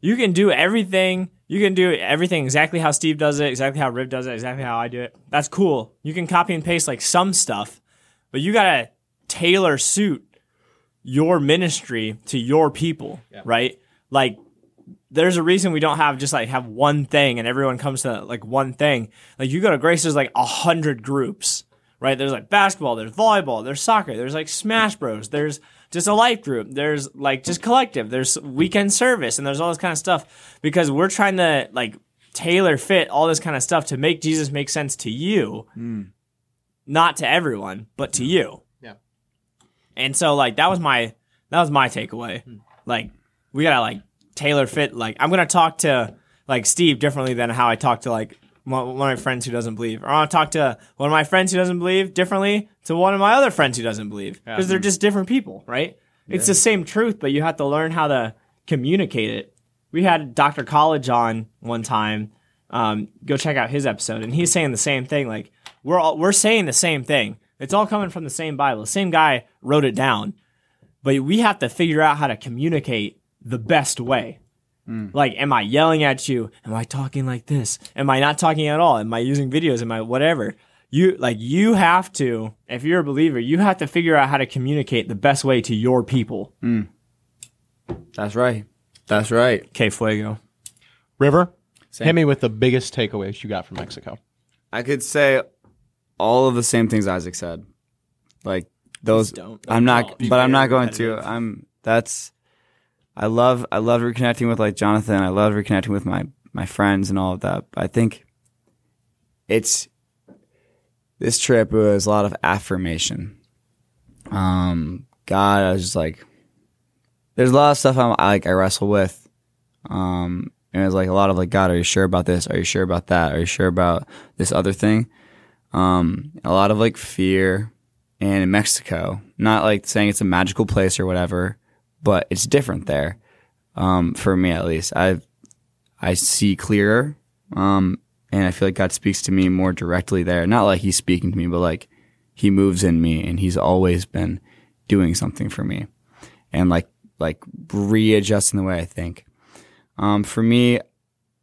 [0.00, 1.30] You can do everything.
[1.46, 4.64] You can do everything exactly how Steve does it, exactly how Riv does it, exactly
[4.64, 5.16] how I do it.
[5.30, 5.94] That's cool.
[6.02, 7.80] You can copy and paste like some stuff,
[8.30, 8.90] but you gotta
[9.28, 10.24] tailor suit
[11.02, 13.78] your ministry to your people, right?
[14.10, 14.38] Like
[15.10, 18.22] there's a reason we don't have just like have one thing and everyone comes to
[18.24, 19.08] like one thing.
[19.38, 21.64] Like you go to Grace, there's like a hundred groups,
[21.98, 22.16] right?
[22.16, 26.42] There's like basketball, there's volleyball, there's soccer, there's like Smash Bros, there's just a life
[26.42, 30.58] group, there's like just collective, there's weekend service, and there's all this kind of stuff
[30.60, 31.96] because we're trying to like
[32.34, 36.02] tailor fit all this kind of stuff to make Jesus make sense to you, hmm.
[36.86, 38.62] not to everyone, but to you.
[38.80, 38.94] Yeah.
[39.96, 41.14] And so like that was my
[41.50, 42.42] that was my takeaway.
[42.42, 42.56] Hmm.
[42.84, 43.10] Like
[43.52, 44.02] we gotta like
[44.34, 44.94] tailor fit.
[44.94, 46.14] Like I'm gonna talk to
[46.46, 48.38] like Steve differently than how I talk to like
[48.68, 51.08] one one of my friends who doesn't believe, or I want to talk to one
[51.08, 54.08] of my friends who doesn't believe differently to one of my other friends who doesn't
[54.08, 55.96] believe because they're just different people, right?
[56.28, 58.34] It's the same truth, but you have to learn how to
[58.66, 59.54] communicate it.
[59.92, 60.62] We had Dr.
[60.64, 62.32] College on one time.
[62.70, 65.26] Um, go check out his episode, and he's saying the same thing.
[65.26, 65.50] Like
[65.82, 67.38] we're all we're saying the same thing.
[67.58, 68.82] It's all coming from the same Bible.
[68.82, 70.34] The same guy wrote it down,
[71.02, 74.38] but we have to figure out how to communicate the best way.
[74.88, 75.12] Mm.
[75.12, 76.50] Like, am I yelling at you?
[76.64, 77.78] Am I talking like this?
[77.94, 78.98] Am I not talking at all?
[78.98, 79.82] Am I using videos?
[79.82, 80.54] Am I whatever?
[80.90, 84.38] You like you have to, if you're a believer, you have to figure out how
[84.38, 86.54] to communicate the best way to your people.
[86.62, 86.88] Mm.
[88.14, 88.64] That's right.
[89.06, 89.70] That's right.
[89.74, 90.38] Que fuego.
[91.18, 91.52] River,
[91.90, 92.06] Same.
[92.06, 94.16] hit me with the biggest takeaways you got from Mexico.
[94.72, 95.42] I could say
[96.18, 97.66] all of the same things Isaac said.
[98.44, 98.66] Like
[99.02, 99.62] those don't.
[99.68, 101.18] I'm not but I'm not going to.
[101.18, 102.32] I'm that's
[103.18, 105.22] I love I love reconnecting with like Jonathan.
[105.22, 107.64] I love reconnecting with my my friends and all of that.
[107.72, 108.24] But I think
[109.48, 109.88] it's
[111.18, 113.38] this trip was a lot of affirmation.
[114.30, 116.24] Um God, I was just like
[117.34, 119.28] there's a lot of stuff I'm, I like I wrestle with.
[119.90, 122.46] Um and it's like a lot of like, God, are you sure about this?
[122.46, 123.34] Are you sure about that?
[123.34, 125.08] Are you sure about this other thing?
[125.72, 127.72] Um, a lot of like fear.
[128.20, 131.57] And in Mexico, not like saying it's a magical place or whatever,
[132.02, 133.18] but it's different there.
[133.74, 135.20] Um, for me at least, I
[136.00, 137.16] I see clearer.
[137.54, 137.98] Um,
[138.30, 140.46] and I feel like God speaks to me more directly there.
[140.46, 141.88] Not like He's speaking to me, but like
[142.34, 144.40] He moves in me, and He's always been
[144.86, 145.86] doing something for me,
[146.52, 149.24] and like like readjusting the way I think.
[149.96, 150.80] Um, for me,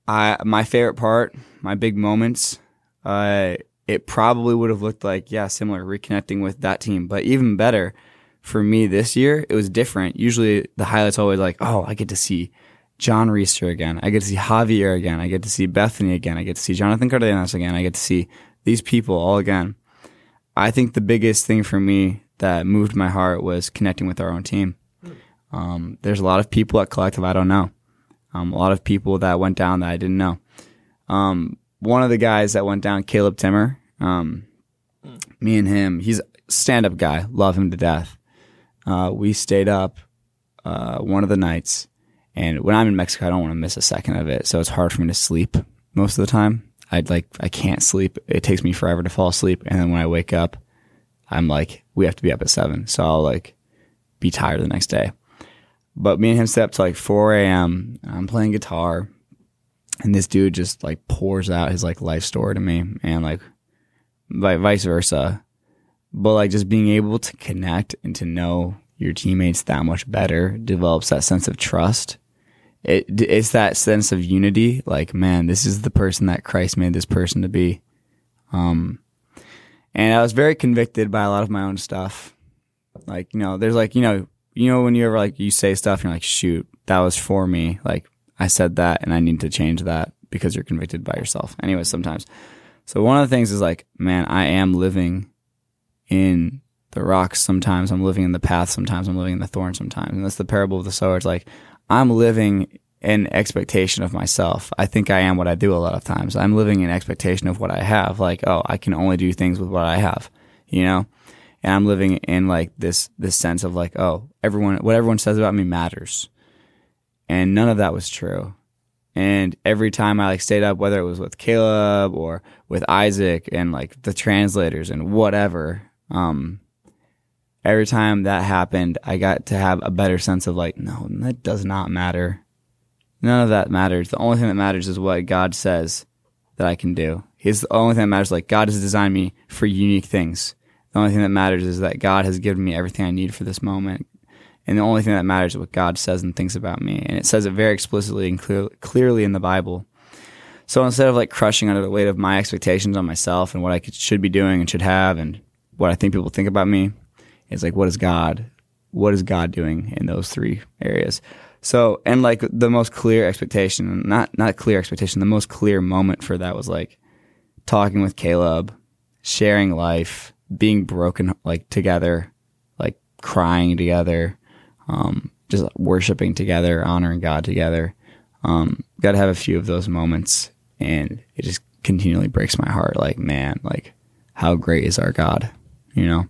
[0.08, 2.60] I my favorite part, my big moments,
[3.04, 3.56] uh,
[3.88, 7.94] it probably would have looked like yeah, similar reconnecting with that team, but even better
[8.45, 10.17] for me this year, it was different.
[10.17, 12.51] Usually the highlights always like, oh, I get to see
[12.99, 16.38] John Reister again, I get to see Javier again, I get to see Bethany again,
[16.38, 18.27] I get to see Jonathan Cardenas again, I get to see
[18.63, 19.75] these people all again.
[20.55, 24.29] I think the biggest thing for me that moved my heart was connecting with our
[24.29, 24.75] own team.
[25.51, 27.71] Um, there's a lot of people at Collective I don't know.
[28.34, 30.38] Um, a lot of people that went down that I didn't know.
[31.10, 34.45] Um, one of the guys that went down, Caleb Timmer, um,
[35.39, 38.17] me and him, he's a stand up guy, love him to death.
[38.86, 39.98] Uh, we stayed up
[40.63, 41.88] uh, one of the nights
[42.36, 44.45] And when I'm in Mexico, I don't want to miss a second of it.
[44.45, 45.56] So it's hard for me to sleep
[45.93, 46.69] most of the time.
[46.91, 48.17] I'd like, I can't sleep.
[48.28, 49.63] It takes me forever to fall asleep.
[49.65, 50.58] And then when I wake up,
[51.30, 52.88] I'm like, we have to be up at seven.
[52.88, 53.56] So I'll like
[54.19, 55.12] be tired the next day.
[55.95, 57.98] But me and him stay up to like 4 a.m.
[58.06, 59.10] I'm playing guitar
[60.04, 63.39] and this dude just like pours out his like life story to me and like
[64.30, 65.44] vice versa.
[66.17, 70.58] But like just being able to connect and to know your teammates that much better
[70.58, 72.17] develops that sense of trust.
[72.84, 74.82] It, it's that sense of unity.
[74.86, 77.82] Like, man, this is the person that Christ made this person to be.
[78.54, 78.99] Um,
[79.93, 82.34] and I was very convicted by a lot of my own stuff.
[83.06, 85.75] Like, you know, there's like, you know, you know, when you ever like, you say
[85.75, 87.80] stuff and you're like, shoot, that was for me.
[87.84, 91.58] Like, I said that and I need to change that because you're convicted by yourself.
[91.62, 92.25] Anyways, sometimes.
[92.86, 95.30] So one of the things is like, man, I am living
[96.10, 97.91] in the rocks sometimes.
[97.91, 99.08] I'm living in the path sometimes.
[99.08, 100.13] I'm living in the thorn sometimes.
[100.13, 101.18] And that's the parable of the sower.
[101.18, 101.48] It's like,
[101.89, 104.72] I'm living in expectation of myself.
[104.78, 106.36] I think I am what I do a lot of times.
[106.36, 108.20] I'm living in expectation of what I have.
[108.20, 110.32] Like, oh, I can only do things with what I have,
[110.68, 111.06] you know?
[111.62, 115.38] And I'm living in like this, this sense of like, oh, everyone, what everyone says
[115.38, 116.30] about me matters.
[117.28, 118.54] And none of that was true.
[119.15, 123.50] And every time I like stayed up, whether it was with Caleb or with Isaac
[123.52, 126.60] and like the translators and whatever, um,
[127.63, 131.44] every time that happened, I got to have a better sense of like, no, that
[131.44, 132.46] does not matter.
[133.22, 134.10] None of that matters.
[134.10, 136.06] The only thing that matters is what God says
[136.58, 137.24] that I can do.
[137.36, 138.32] He's the only thing that matters.
[138.32, 140.56] Like God has designed me for unique things.
[140.94, 143.44] The only thing that matters is that God has given me everything I need for
[143.44, 144.08] this moment.
[144.68, 147.04] And the only thing that matters is what God says and thinks about me.
[147.06, 149.86] And it says it very explicitly and clear, clearly in the Bible.
[150.68, 153.72] So instead of like crushing under the weight of my expectations on myself and what
[153.72, 155.41] I could, should be doing and should have and
[155.78, 156.92] what I think people think about me,
[157.50, 158.46] is like, what is God?
[158.92, 161.22] What is God doing in those three areas?
[161.62, 166.24] So, and like the most clear expectation, not, not clear expectation, the most clear moment
[166.24, 166.98] for that was like
[167.66, 168.74] talking with Caleb,
[169.22, 172.32] sharing life, being broken like together,
[172.78, 174.38] like crying together,
[174.88, 177.96] um, just worshiping together, honoring God together.
[178.44, 182.70] Um, got to have a few of those moments, and it just continually breaks my
[182.70, 182.96] heart.
[182.96, 183.94] Like, man, like
[184.34, 185.50] how great is our God,
[185.95, 186.27] you know?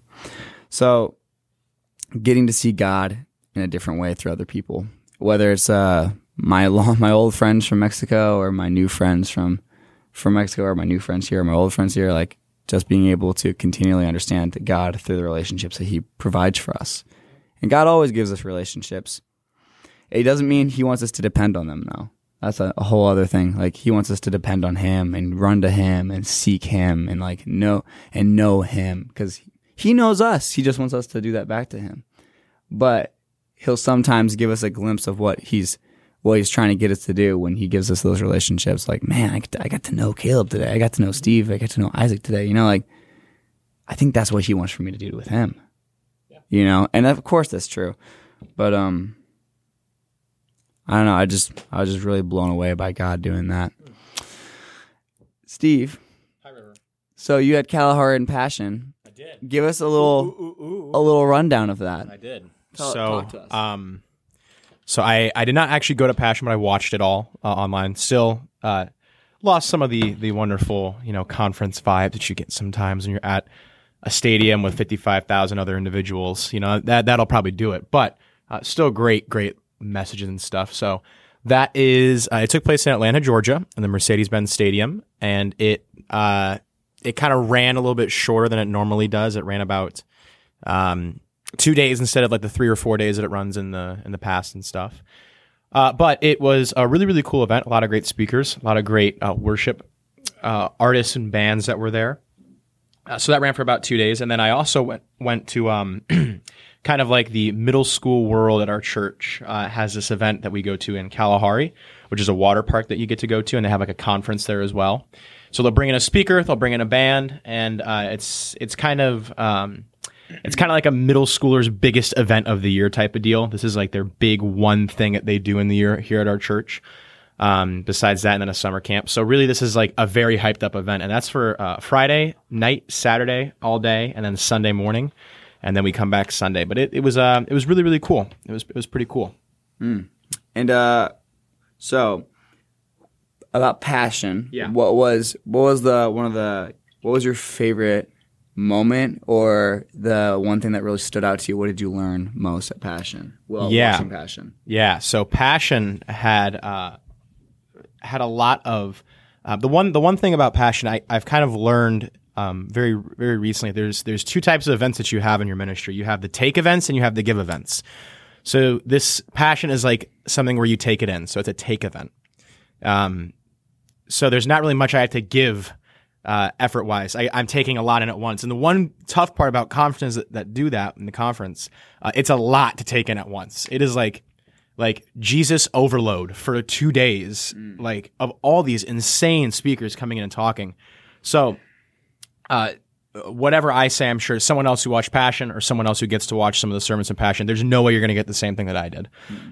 [0.70, 1.18] So,
[2.22, 4.88] getting to see God in a different way through other people,
[5.20, 9.62] whether it's uh, my long, my old friends from Mexico or my new friends from
[10.12, 12.38] from Mexico or my new friends here, or my old friends here, like
[12.70, 17.04] just being able to continually understand God through the relationships that He provides for us
[17.62, 19.22] and God always gives us relationships.
[20.12, 22.10] It doesn't mean He wants us to depend on them, though.
[22.42, 23.58] That's a, a, whole other thing.
[23.58, 27.10] Like He wants us to depend on Him and run to Him and seek Him
[27.10, 29.42] and like know and know Him because
[29.76, 30.54] He knows us.
[30.54, 32.04] He just wants us to do that back to Him.
[32.72, 33.14] But
[33.56, 35.78] He'll sometimes give us a glimpse of what He's
[36.22, 38.88] what He's trying to get us to do when He gives us those relationships.
[38.88, 40.72] Like, man, I, I got to know Caleb today.
[40.72, 41.52] I got to know Steve.
[41.52, 42.46] I got to know Isaac today.
[42.46, 42.84] You know, like
[43.88, 45.62] I think that's what He wants for me to do with Him
[46.50, 47.96] you know, and of course that's true,
[48.56, 49.16] but um,
[50.88, 51.16] I don't know.
[51.16, 53.74] I just I was just really blown away by God doing that.
[55.46, 56.00] Steve,
[56.44, 56.74] Hi, River.
[57.16, 58.94] so you had Kalahari and Passion.
[59.36, 59.50] I did.
[59.50, 62.10] Give us a little a little rundown of that.
[62.10, 62.50] I did.
[62.76, 63.54] Tell- so, talk to us.
[63.54, 64.04] um,
[64.86, 67.54] so I I did not actually go to Passion, but I watched it all uh,
[67.54, 67.96] online.
[67.96, 68.86] Still, uh,
[69.42, 73.12] lost some of the the wonderful you know conference vibe that you get sometimes when
[73.12, 73.48] you're at
[74.04, 76.54] a stadium with fifty five thousand other individuals.
[76.54, 78.18] You know that that'll probably do it, but
[78.50, 80.74] uh, still great great messages and stuff.
[80.74, 81.02] So.
[81.48, 85.86] That is, uh, it took place in Atlanta, Georgia, in the Mercedes-Benz Stadium, and it
[86.10, 86.58] uh,
[87.06, 89.36] it kind of ran a little bit shorter than it normally does.
[89.36, 90.04] It ran about
[90.66, 91.20] um,
[91.58, 94.00] two days instead of like the three or four days that it runs in the
[94.06, 95.04] in the past and stuff.
[95.72, 97.66] Uh, but it was a really really cool event.
[97.66, 99.88] A lot of great speakers, a lot of great uh, worship
[100.42, 102.20] uh, artists and bands that were there.
[103.06, 105.70] Uh, so that ran for about two days, and then I also went went to
[105.70, 106.02] um,
[106.84, 110.52] kind of like the middle school world at our church uh, has this event that
[110.52, 111.74] we go to in Kalahari,
[112.10, 113.90] which is a water park that you get to go to, and they have like
[113.90, 115.08] a conference there as well.
[115.56, 118.76] So they'll bring in a speaker, they'll bring in a band, and uh, it's it's
[118.76, 119.86] kind of um,
[120.44, 123.48] it's kind of like a middle schooler's biggest event of the year type of deal.
[123.48, 126.28] This is like their big one thing that they do in the year here at
[126.28, 126.84] our church.
[127.40, 129.08] Um, besides that, and then a summer camp.
[129.08, 132.36] So really, this is like a very hyped up event, and that's for uh, Friday
[132.50, 135.14] night, Saturday all day, and then Sunday morning,
[135.64, 136.66] and then we come back Sunday.
[136.66, 138.28] But it, it was uh, it was really really cool.
[138.46, 139.34] It was it was pretty cool.
[140.54, 141.12] And uh,
[141.78, 142.26] so
[143.58, 144.50] about passion.
[144.52, 144.70] Yeah.
[144.70, 148.12] What was what was the one of the what was your favorite
[148.58, 151.58] moment or the one thing that really stood out to you?
[151.58, 153.38] What did you learn most at Passion?
[153.48, 153.92] Well, Yeah.
[153.94, 154.54] watching Passion.
[154.66, 155.00] Yeah.
[155.00, 156.98] So Passion had uh,
[158.02, 159.04] had a lot of
[159.44, 162.94] uh, the one the one thing about Passion I, I've kind of learned um, very
[163.18, 163.72] very recently.
[163.72, 165.94] There's there's two types of events that you have in your ministry.
[165.96, 167.84] You have the take events and you have the give events.
[168.44, 171.28] So this Passion is like something where you take it in.
[171.28, 172.12] So it's a take event.
[172.84, 173.34] Um,
[174.08, 175.74] so there's not really much I have to give
[176.26, 177.16] uh, effort wise.
[177.16, 178.44] I'm taking a lot in at once.
[178.44, 181.70] And the one tough part about conferences that, that do that in the conference,
[182.02, 183.68] uh, it's a lot to take in at once.
[183.72, 184.24] It is like
[184.78, 190.32] like Jesus overload for two days, like of all these insane speakers coming in and
[190.32, 190.76] talking.
[191.22, 191.56] So,
[192.50, 192.74] uh,
[193.26, 196.26] whatever I say, I'm sure someone else who watched Passion or someone else who gets
[196.28, 198.28] to watch some of the sermons in Passion, there's no way you're going to get
[198.28, 199.08] the same thing that I did,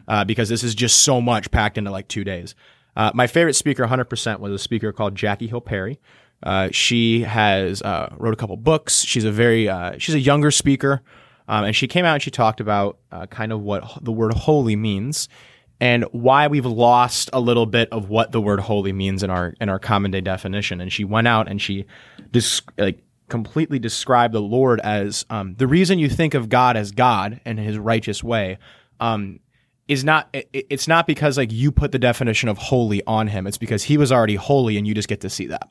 [0.10, 2.54] uh, because this is just so much packed into like two days.
[2.96, 6.00] Uh, my favorite speaker, 100%, was a speaker called Jackie Hill Perry.
[6.44, 9.04] Uh, she has uh, wrote a couple books.
[9.04, 11.02] She's a very uh, she's a younger speaker,
[11.48, 14.34] um, and she came out and she talked about uh, kind of what the word
[14.34, 15.30] holy means
[15.80, 19.54] and why we've lost a little bit of what the word holy means in our
[19.60, 20.82] in our common day definition.
[20.82, 21.86] And she went out and she
[22.32, 26.92] dis- like completely described the Lord as um, the reason you think of God as
[26.92, 28.60] God and His righteous way.
[29.00, 29.40] Um,
[29.88, 33.48] is not it, it's not because like you put the definition of holy on him
[33.48, 35.70] it's because he was already holy and you just get to see that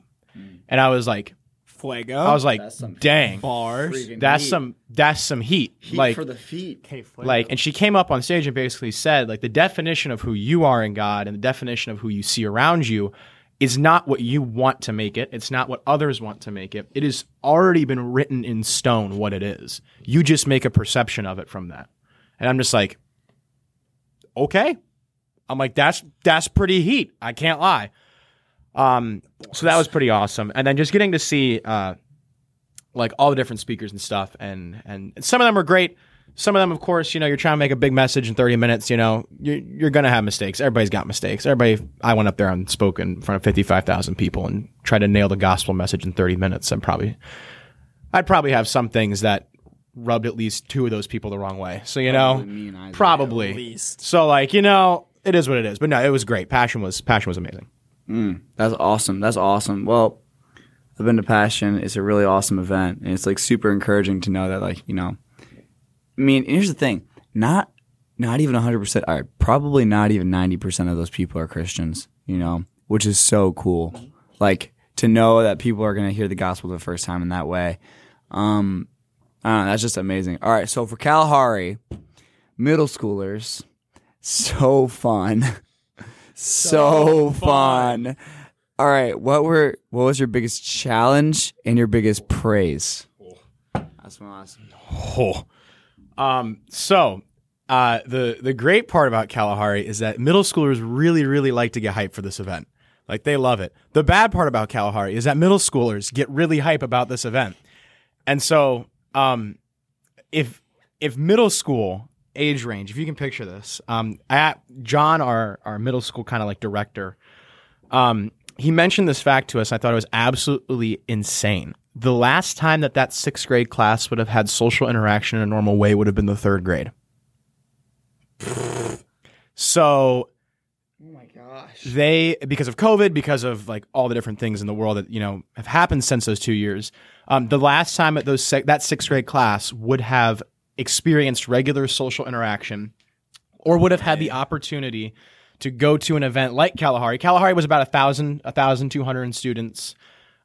[0.69, 1.33] and i was like
[1.65, 2.17] Fuego.
[2.17, 2.61] i was like
[2.99, 4.07] dang bars.
[4.17, 4.49] That's heat.
[4.49, 6.85] some that's some heat, Heat like for the feet.
[6.85, 10.21] Okay, like and she came up on stage and basically said like the definition of
[10.21, 13.11] who you are in god and the definition of who you see around you
[13.59, 16.73] is not what you want to make it it's not what others want to make
[16.73, 20.69] it it has already been written in stone what it is you just make a
[20.69, 21.89] perception of it from that
[22.39, 22.97] and i'm just like
[24.35, 24.77] okay.
[25.49, 27.11] I'm like that's that's pretty heat.
[27.21, 27.91] I can't lie.
[28.75, 29.21] Um
[29.53, 30.51] so that was pretty awesome.
[30.55, 31.95] And then just getting to see uh
[32.93, 34.35] like all the different speakers and stuff.
[34.39, 35.97] And and some of them are great.
[36.35, 38.35] Some of them of course you know you're trying to make a big message in
[38.35, 40.59] 30 minutes you know you're, you're gonna have mistakes.
[40.59, 41.45] Everybody's got mistakes.
[41.45, 45.07] Everybody i went up there and spoke in front of 55000 people and tried to
[45.07, 47.17] nail the gospel message in 30 minutes and probably
[48.13, 49.49] i'd probably have some things that
[49.95, 52.93] rubbed at least two of those people the wrong way so you know Probably Isaac.
[52.95, 54.01] probably At least.
[54.01, 56.81] so like you know it is what it is but no it was great passion
[56.81, 57.67] was passion was amazing
[58.57, 59.21] That's awesome.
[59.21, 59.85] That's awesome.
[59.85, 60.19] Well,
[60.99, 61.79] I've been to Passion.
[61.81, 64.93] It's a really awesome event, and it's like super encouraging to know that, like, you
[64.93, 67.71] know, I mean, here's the thing: not,
[68.17, 68.77] not even 100.
[68.79, 72.09] percent All right, probably not even 90 percent of those people are Christians.
[72.25, 73.95] You know, which is so cool.
[74.39, 77.29] Like to know that people are going to hear the gospel the first time in
[77.29, 77.79] that way.
[78.31, 78.89] Um,
[79.43, 79.65] know.
[79.65, 80.39] That's just amazing.
[80.41, 81.77] All right, so for Kalahari,
[82.57, 83.63] middle schoolers,
[84.21, 85.45] so fun.
[86.33, 88.15] so fun.
[88.79, 93.07] All right, what were what was your biggest challenge and your biggest praise?
[93.73, 94.45] That's what I'm.
[95.17, 95.45] Oh.
[96.17, 97.21] Um, so
[97.69, 101.79] uh, the the great part about Kalahari is that middle schoolers really, really like to
[101.79, 102.67] get hyped for this event.
[103.07, 103.73] Like they love it.
[103.93, 107.55] The bad part about Kalahari is that middle schoolers get really hype about this event.
[108.25, 109.57] And so um,
[110.31, 110.61] if
[110.99, 115.79] if middle school age range, if you can picture this, um, at John, our our
[115.79, 117.17] middle school kind of like director,
[117.91, 119.71] um, he mentioned this fact to us.
[119.71, 121.75] I thought it was absolutely insane.
[121.95, 125.45] The last time that that sixth grade class would have had social interaction in a
[125.45, 126.91] normal way would have been the third grade.
[129.55, 130.29] So
[131.03, 131.83] Oh my gosh.
[131.85, 135.09] they because of COVID, because of like all the different things in the world that
[135.09, 136.91] you know have happened since those two years.
[137.27, 140.43] Um, the last time that those sec- that sixth grade class would have
[140.77, 142.93] experienced regular social interaction,
[143.59, 145.13] or would have had the opportunity
[145.59, 147.17] to go to an event like Kalahari.
[147.17, 149.95] Kalahari was about a thousand, a thousand two hundred students,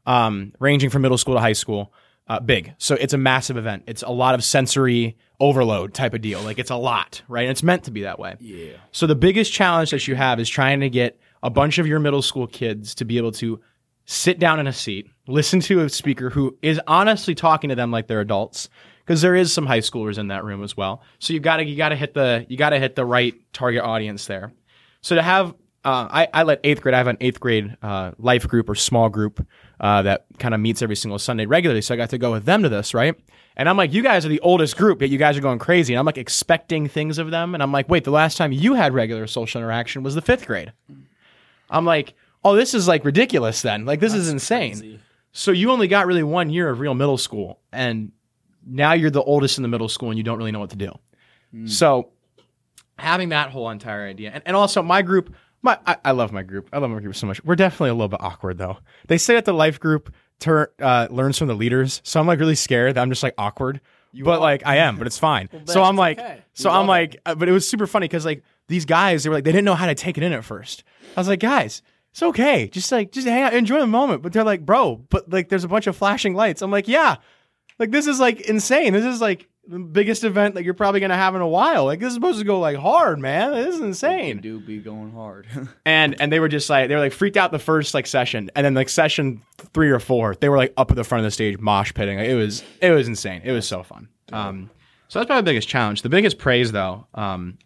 [0.07, 1.93] um, ranging from middle school to high school.
[2.29, 3.85] Uh, big, so it's a massive event.
[3.87, 6.43] It's a lot of sensory overload type of deal.
[6.43, 7.43] Like it's a lot, right?
[7.43, 8.37] And it's meant to be that way.
[8.39, 8.73] Yeah.
[8.93, 12.01] So the biggest challenge that you have is trying to get a bunch of your
[12.01, 13.61] middle school kids to be able to
[14.05, 17.91] sit down in a seat, listen to a speaker who is honestly talking to them
[17.91, 18.69] like they're adults,
[19.05, 21.03] because there is some high schoolers in that room as well.
[21.19, 24.53] So you gotta you gotta hit the you gotta hit the right target audience there.
[25.01, 26.95] So to have uh, I, I let eighth grade.
[26.95, 29.47] I have an eighth grade uh, life group or small group
[29.81, 31.81] uh, that kind of meets every single Sunday regularly.
[31.81, 33.15] So I got to go with them to this, right?
[33.57, 35.95] And I'm like, you guys are the oldest group, yet you guys are going crazy.
[35.95, 38.75] And I'm like expecting things of them, and I'm like, wait, the last time you
[38.75, 40.73] had regular social interaction was the fifth grade.
[41.71, 42.15] I'm like,
[42.45, 43.63] oh, this is like ridiculous.
[43.63, 45.01] Then, like, this is insane.
[45.33, 48.13] So you only got really one year of real middle school, and
[48.67, 50.77] now you're the oldest in the middle school, and you don't really know what to
[50.77, 50.93] do.
[51.67, 52.11] So
[52.99, 56.43] having that whole entire idea, and, and also my group, My, I, I love my
[56.43, 56.69] group.
[56.73, 57.43] I love my group so much.
[57.45, 58.79] We're definitely a little bit awkward though.
[59.07, 62.39] They say that the life group tur- uh, learns from the leaders, so I'm like
[62.39, 63.81] really scared that I'm just like awkward.
[64.25, 65.49] but like I am, but it's fine.
[65.67, 66.43] so I'm like, okay.
[66.55, 69.37] so I'm like, uh, but it was super funny because like these guys, they were
[69.37, 70.85] like, they didn't know how to take it in at first.
[71.17, 74.23] I was like, guys, it's okay, just like just hang out, enjoy the moment.
[74.23, 76.63] But they're like, bro, but like there's a bunch of flashing lights.
[76.63, 77.17] I'm like, yeah,
[77.79, 78.93] like this is like insane.
[78.93, 81.85] This is like the biggest event that you're probably gonna have in a while.
[81.85, 83.53] Like this is supposed to go like hard, man.
[83.53, 84.41] This is insane.
[84.41, 85.47] do be going hard.
[85.85, 88.51] And and they were just like they were like freaked out the first like session,
[88.57, 89.43] and then like session
[89.75, 92.19] three or four, they were like up at the front of the stage mosh pitting.
[92.19, 93.43] Like, it was it was insane.
[93.45, 94.09] It was so fun.
[94.33, 94.71] Um,
[95.09, 96.03] so that's probably the biggest challenge.
[96.03, 97.59] The biggest praise though, um,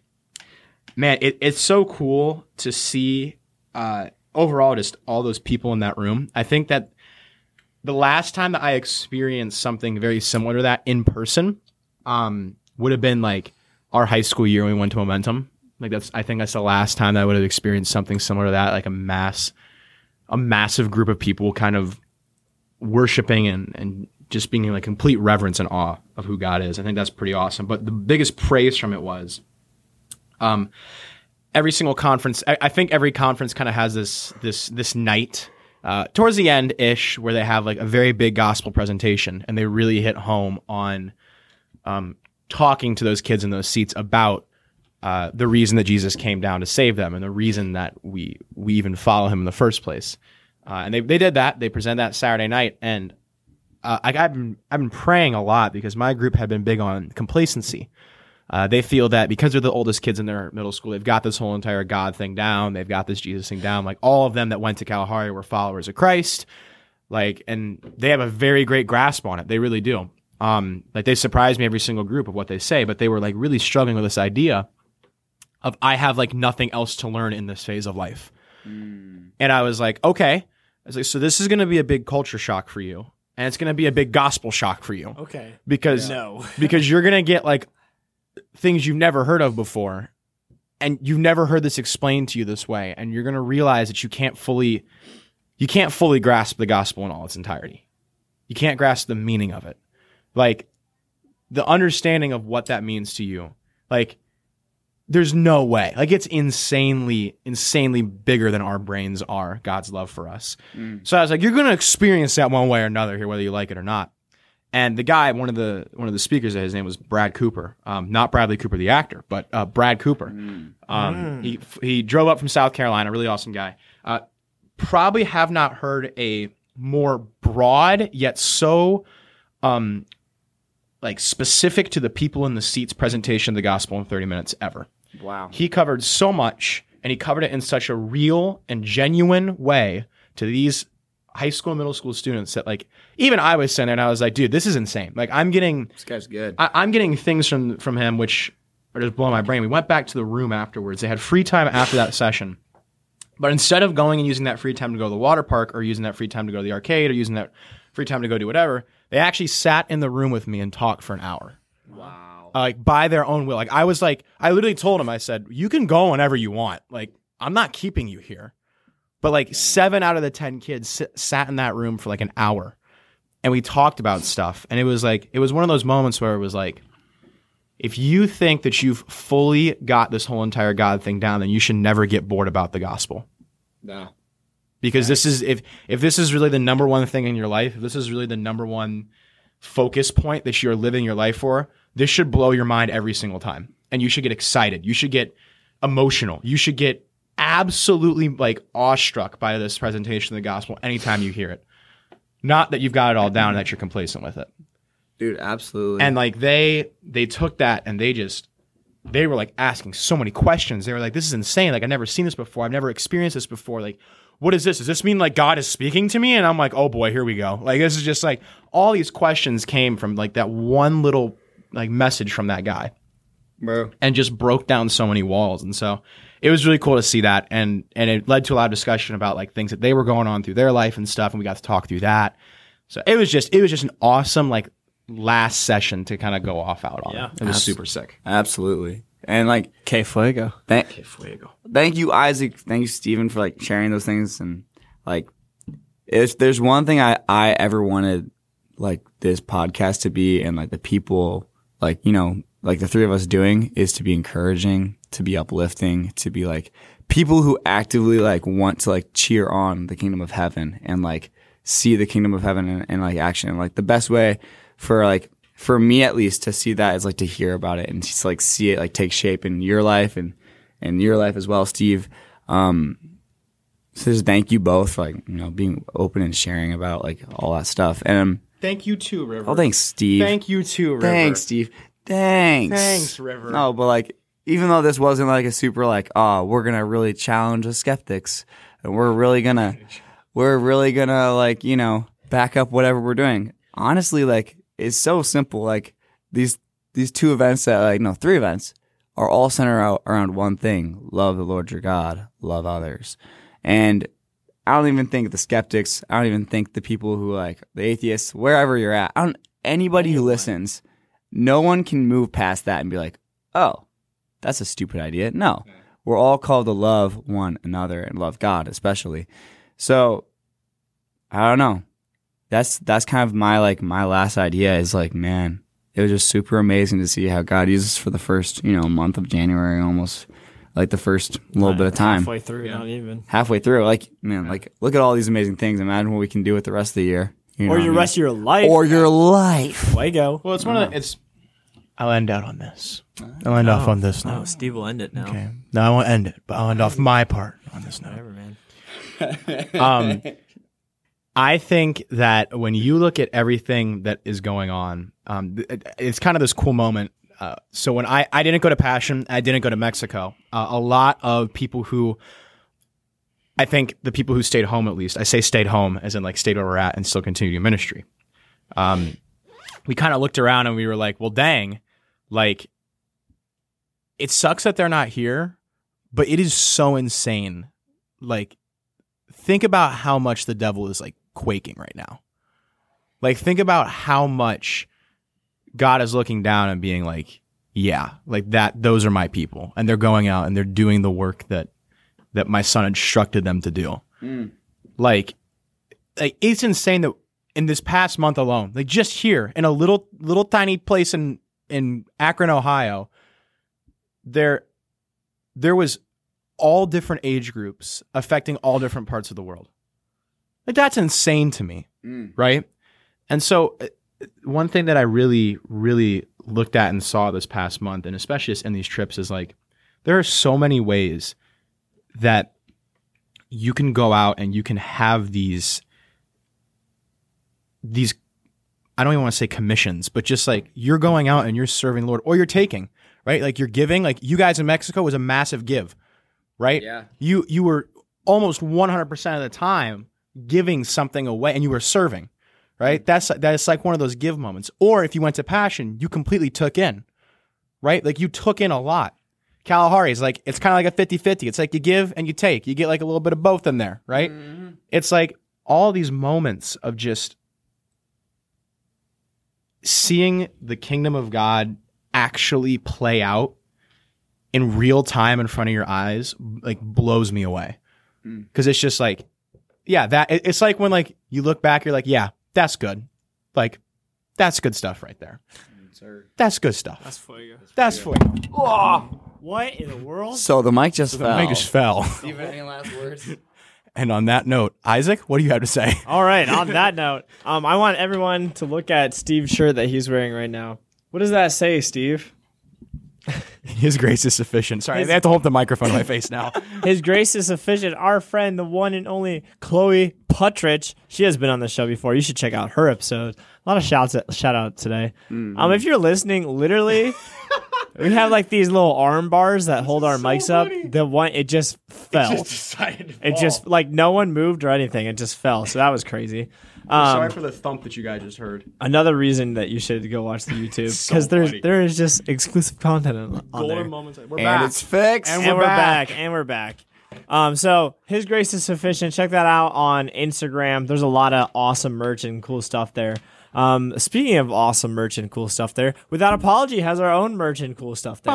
[0.95, 3.37] man, it, it's so cool to see
[3.75, 6.29] uh, overall just all those people in that room.
[6.35, 6.91] I think that
[7.83, 11.59] the last time that I experienced something very similar to that in person
[12.05, 13.51] um, would have been like
[13.91, 15.49] our high school year when we went to Momentum.
[15.79, 18.45] Like that's I think that's the last time that I would have experienced something similar
[18.45, 19.51] to that, like a mass,
[20.29, 21.99] a massive group of people kind of
[22.79, 26.79] worshiping and and just being in like complete reverence and awe of who God is.
[26.79, 27.65] I think that's pretty awesome.
[27.65, 29.41] But the biggest praise from it was,
[30.39, 30.71] um,
[31.55, 32.43] every single conference.
[32.47, 35.49] I, I think every conference kind of has this this this night
[35.83, 39.57] uh, towards the end ish where they have like a very big gospel presentation and
[39.57, 41.13] they really hit home on
[41.85, 42.15] um,
[42.49, 44.45] talking to those kids in those seats about
[45.01, 48.37] uh, the reason that Jesus came down to save them and the reason that we
[48.55, 50.17] we even follow him in the first place.
[50.65, 51.59] Uh, and they they did that.
[51.59, 53.13] They presented that Saturday night, and
[53.83, 56.79] uh, I, I've been I've been praying a lot because my group had been big
[56.79, 57.89] on complacency.
[58.49, 61.23] Uh, they feel that because they're the oldest kids in their middle school, they've got
[61.23, 62.73] this whole entire God thing down.
[62.73, 63.85] They've got this Jesus thing down.
[63.85, 66.45] Like all of them that went to Kalahari were followers of Christ.
[67.09, 69.47] Like, and they have a very great grasp on it.
[69.47, 70.09] They really do.
[70.41, 73.19] Um, like they surprise me every single group of what they say, but they were
[73.21, 74.67] like really struggling with this idea
[75.61, 78.31] of I have like nothing else to learn in this phase of life.
[78.65, 80.33] And I was like, okay.
[80.35, 80.45] I
[80.85, 83.05] was like, so this is going to be a big culture shock for you,
[83.37, 85.53] and it's going to be a big gospel shock for you Okay.
[85.67, 86.45] because No.
[86.59, 87.67] because you're gonna get like
[88.55, 90.09] things you've never heard of before
[90.79, 94.03] and you've never heard this explained to you this way and you're gonna realize that
[94.03, 94.85] you can't fully
[95.57, 97.87] you can't fully grasp the gospel in all its entirety.
[98.47, 99.77] You can't grasp the meaning of it.
[100.35, 100.67] Like
[101.51, 103.53] the understanding of what that means to you
[103.89, 104.17] like
[105.09, 105.93] there's no way.
[105.95, 110.57] Like it's insanely insanely bigger than our brains are god's love for us.
[110.75, 111.07] Mm.
[111.07, 113.51] So i was like you're gonna experience that one way or another here whether you
[113.51, 114.11] like it or not
[114.73, 117.77] and the guy, one of the one of the speakers, his name was Brad Cooper,
[117.85, 120.27] um, not Bradley Cooper, the actor, but uh, Brad Cooper.
[120.89, 123.75] Um, He he drove up from South Carolina, really awesome guy.
[124.03, 124.21] Uh,
[124.77, 129.05] probably have not heard a more broad yet so
[129.61, 130.05] um,
[131.03, 134.55] like specific to the people in the seats presentation of the gospel in 30 minutes
[134.59, 134.87] ever.
[135.21, 135.49] wow.
[135.51, 140.05] He covered so much and he covered it in such a real and genuine way
[140.37, 140.85] to these
[141.35, 144.09] high school and middle school students that like even I was sitting there and I
[144.09, 145.13] was like, dude, this is insane.
[145.15, 146.55] Like I'm getting This guy's good.
[146.57, 148.53] I, I'm getting things from from him which
[148.95, 149.61] are just blowing my brain.
[149.61, 151.01] We went back to the room afterwards.
[151.01, 152.57] They had free time after that session.
[153.39, 155.73] But instead of going and using that free time to go to the water park
[155.73, 157.51] or using that free time to go to the arcade or using that
[157.91, 160.71] free time to go do whatever, they actually sat in the room with me and
[160.71, 161.57] talked for an hour
[161.95, 162.51] wow.
[162.53, 163.55] uh, like by their own will.
[163.55, 166.51] Like I was like, I literally told him, I said, you can go whenever you
[166.51, 166.81] want.
[166.89, 168.53] Like I'm not keeping you here.
[169.23, 172.19] But like seven out of the ten kids sit, sat in that room for like
[172.21, 172.75] an hour,
[173.41, 174.67] and we talked about stuff.
[174.69, 176.81] And it was like it was one of those moments where it was like,
[177.79, 181.59] if you think that you've fully got this whole entire God thing down, then you
[181.59, 183.25] should never get bored about the gospel
[183.81, 184.09] No.
[184.81, 187.75] because this is if if this is really the number one thing in your life,
[187.75, 189.07] if this is really the number one
[189.59, 193.39] focus point that you're living your life for, this should blow your mind every single
[193.39, 193.73] time.
[193.89, 194.85] And you should get excited.
[194.85, 195.33] You should get
[195.81, 196.41] emotional.
[196.43, 197.07] You should get
[197.37, 201.65] absolutely like awestruck by this presentation of the gospel anytime you hear it.
[202.41, 204.47] Not that you've got it all down and that you're complacent with it.
[205.17, 206.03] Dude, absolutely.
[206.03, 208.49] And like they they took that and they just
[209.05, 210.85] they were like asking so many questions.
[210.85, 211.71] They were like, "This is insane!
[211.71, 212.65] Like I've never seen this before.
[212.65, 213.81] I've never experienced this before.
[213.81, 213.99] Like,
[214.39, 214.79] what is this?
[214.79, 217.23] Does this mean like God is speaking to me?" And I'm like, "Oh boy, here
[217.23, 221.01] we go." Like this is just like all these questions came from like that one
[221.03, 221.37] little
[221.71, 222.91] like message from that guy
[223.63, 223.91] bro.
[224.01, 225.63] and just broke down so many walls.
[225.63, 226.01] And so
[226.41, 227.47] it was really cool to see that.
[227.51, 230.03] And and it led to a lot of discussion about like things that they were
[230.03, 231.33] going on through their life and stuff.
[231.33, 232.35] And we got to talk through that.
[232.87, 234.69] So it was just it was just an awesome like
[235.09, 237.13] last session to kind of go off out on.
[237.13, 237.29] Yeah.
[237.33, 238.19] It was Abs- super sick.
[238.25, 239.03] Absolutely.
[239.25, 240.51] And like, Que fuego.
[240.67, 241.51] thank, Fuego.
[241.73, 242.57] thank you, Isaac.
[242.59, 244.41] Thank you, Stephen, for like sharing those things.
[244.41, 244.65] And
[245.05, 245.29] like,
[246.05, 248.29] if there's one thing I, I ever wanted
[248.77, 251.49] like this podcast to be and like the people,
[251.79, 255.37] like, you know, like the three of us doing is to be encouraging, to be
[255.37, 256.71] uplifting, to be like
[257.09, 261.31] people who actively like want to like cheer on the kingdom of heaven and like
[261.63, 263.49] see the kingdom of heaven in, in like action.
[263.49, 264.39] And, like the best way
[264.77, 267.89] for like for me at least to see that is like to hear about it
[267.89, 270.33] and just like see it like take shape in your life and
[270.81, 272.09] and your life as well, Steve.
[272.47, 272.97] Um,
[273.93, 277.19] so just thank you both for like you know being open and sharing about like
[277.35, 278.01] all that stuff.
[278.05, 279.51] And um, Thank you too, River.
[279.51, 280.23] oh, thanks, Steve.
[280.23, 281.01] Thank you too, River.
[281.01, 281.69] Thanks, Steve.
[282.05, 282.75] Thanks.
[282.75, 283.51] Thanks, River.
[283.51, 287.13] No, but like, even though this wasn't like a super like, oh, we're gonna really
[287.13, 288.45] challenge the skeptics,
[288.83, 289.77] and we're really gonna,
[290.33, 293.53] we're really gonna like, you know, back up whatever we're doing.
[293.73, 295.63] Honestly, like, it's so simple.
[295.63, 295.93] Like
[296.31, 296.57] these
[296.93, 298.73] these two events that like no three events
[299.15, 303.17] are all centered out around one thing: love the Lord your God, love others,
[303.63, 304.07] and
[304.65, 306.03] I don't even think the skeptics.
[306.09, 309.11] I don't even think the people who like the atheists, wherever you're at.
[309.15, 310.81] I don't anybody who listens.
[311.35, 313.17] No one can move past that and be like,
[313.55, 313.85] "Oh,
[314.41, 315.65] that's a stupid idea." No,
[316.05, 319.25] we're all called to love one another and love God, especially.
[319.77, 320.25] So,
[321.31, 321.83] I don't know.
[322.49, 325.61] That's that's kind of my like my last idea is like, man,
[325.95, 328.87] it was just super amazing to see how God uses for the first you know
[328.87, 330.27] month of January, almost
[330.75, 333.23] like the first little bit of time halfway through, not even.
[333.27, 333.85] halfway through.
[333.85, 335.79] Like, man, like look at all these amazing things.
[335.79, 337.33] Imagine what we can do with the rest of the year.
[337.57, 337.97] You know Or what I mean?
[337.97, 338.69] rest of your life.
[338.69, 339.93] or your life.
[339.95, 340.41] way go.
[340.43, 341.17] Well, it's one of the, it's.
[341.97, 343.03] I'll end out on this.
[343.45, 344.47] I'll end off on this No, note.
[344.47, 345.27] Steve will end it now.
[345.27, 345.49] Okay.
[345.73, 348.11] No, I won't end it, but I'll end off my part on this note.
[348.11, 348.57] Whatever, man.
[349.79, 350.21] Um,
[351.35, 355.87] I think that when you look at everything that is going on, um, th- it-
[355.97, 357.11] it's kind of this cool moment.
[357.39, 360.35] Uh, so when I, I didn't go to Passion, I didn't go to Mexico.
[360.51, 362.17] Uh, a lot of people who,
[363.57, 366.23] I think the people who stayed home at least, I say stayed home as in
[366.23, 368.05] like stayed where we're at and still continue ministry.
[368.75, 369.17] Um,
[369.87, 371.79] we kind of looked around and we were like, well, dang,
[372.29, 372.69] like
[374.17, 375.57] it sucks that they're not here,
[376.11, 377.67] but it is so insane.
[378.21, 378.57] Like
[379.31, 382.21] think about how much the devil is like quaking right now.
[383.21, 384.87] Like think about how much
[385.75, 387.41] God is looking down and being like,
[387.73, 391.11] yeah, like that those are my people and they're going out and they're doing the
[391.11, 391.69] work that
[392.33, 394.01] that my son instructed them to do.
[394.21, 394.51] Mm.
[394.97, 395.35] Like
[396.19, 397.13] like it's insane that
[397.55, 401.39] in this past month alone, like just here in a little little tiny place in
[401.69, 403.09] in Akron, Ohio,
[404.23, 404.65] there
[405.55, 405.99] there was
[406.57, 409.67] all different age groups affecting all different parts of the world.
[410.65, 411.87] Like that's insane to me,
[412.35, 412.63] right?
[413.29, 413.87] And so, uh,
[414.43, 418.55] one thing that I really, really looked at and saw this past month, and especially
[418.63, 419.55] in these trips, is like
[420.05, 421.35] there are so many ways
[422.15, 422.53] that
[423.49, 425.81] you can go out and you can have these
[427.83, 428.13] these
[428.97, 431.67] I don't even want to say commissions, but just like you're going out and you're
[431.67, 432.89] serving the Lord or you're taking,
[433.25, 433.41] right?
[433.41, 435.95] Like you're giving, like you guys in Mexico was a massive give,
[436.59, 436.81] right?
[436.81, 437.05] Yeah.
[437.17, 437.89] You you were
[438.25, 440.07] almost 100% of the time
[440.47, 442.29] giving something away and you were serving,
[442.79, 443.01] right?
[443.01, 443.05] Mm.
[443.05, 444.69] That's that's like one of those give moments.
[444.79, 447.03] Or if you went to Passion, you completely took in,
[447.81, 448.05] right?
[448.05, 449.15] Like you took in a lot.
[449.65, 451.47] Kalahari is like it's kind of like a 50-50.
[451.47, 452.67] It's like you give and you take.
[452.67, 454.29] You get like a little bit of both in there, right?
[454.29, 454.69] Mm-hmm.
[454.91, 457.37] It's like all these moments of just
[459.83, 461.77] seeing the kingdom of God
[462.13, 463.55] actually play out
[464.51, 467.77] in real time in front of your eyes like blows me away
[468.21, 468.41] hmm.
[468.41, 469.25] because it's just like
[469.85, 473.07] yeah that it's like when like you look back you're like yeah that's good
[473.55, 473.79] like
[474.37, 475.41] that's good stuff right there
[476.37, 477.57] that's good stuff That's fuego.
[477.75, 478.49] that's for you
[479.39, 480.37] What in the world?
[480.37, 481.27] So the mic just fell.
[481.27, 483.27] I just fell any last words?
[483.95, 486.47] and on that note Isaac what do you have to say All right.
[486.49, 490.33] On that note, um, I want everyone to look at Steve's shirt that he's wearing
[490.33, 490.79] right now.
[491.11, 492.33] What does that say, Steve?
[493.63, 496.51] his grace is sufficient sorry they have to hold the microphone to my face now
[496.83, 497.95] His grace is sufficient.
[497.95, 502.13] Our friend, the one and only Chloe Putrich, she has been on the show before.
[502.13, 503.35] You should check out her episode.
[503.37, 505.13] A lot of shouts, shout out today.
[505.29, 507.13] Um, if you're listening, literally,
[507.97, 510.69] we have like these little arm bars that hold our mics up.
[510.91, 512.31] The one, it just fell.
[512.33, 515.05] It just like no one moved or anything.
[515.05, 515.65] It just fell.
[515.65, 516.49] So that was crazy.
[516.87, 520.09] Um, sorry for the thump that you guys just heard another reason that you should
[520.11, 521.61] go watch the YouTube because there's funny.
[521.61, 523.85] there is just exclusive content on, on there.
[523.85, 524.45] moments we're back.
[524.45, 525.31] And it's fixed.
[525.31, 526.09] And and we're we're back.
[526.09, 526.17] back.
[526.19, 526.77] and we're back.
[527.29, 529.13] Um, so his grace is sufficient.
[529.13, 530.87] Check that out on Instagram.
[530.87, 533.15] There's a lot of awesome merch and cool stuff there.
[533.53, 537.61] Um, speaking of awesome merch and cool stuff there, Without Apology has our own merch
[537.61, 538.33] and cool stuff there.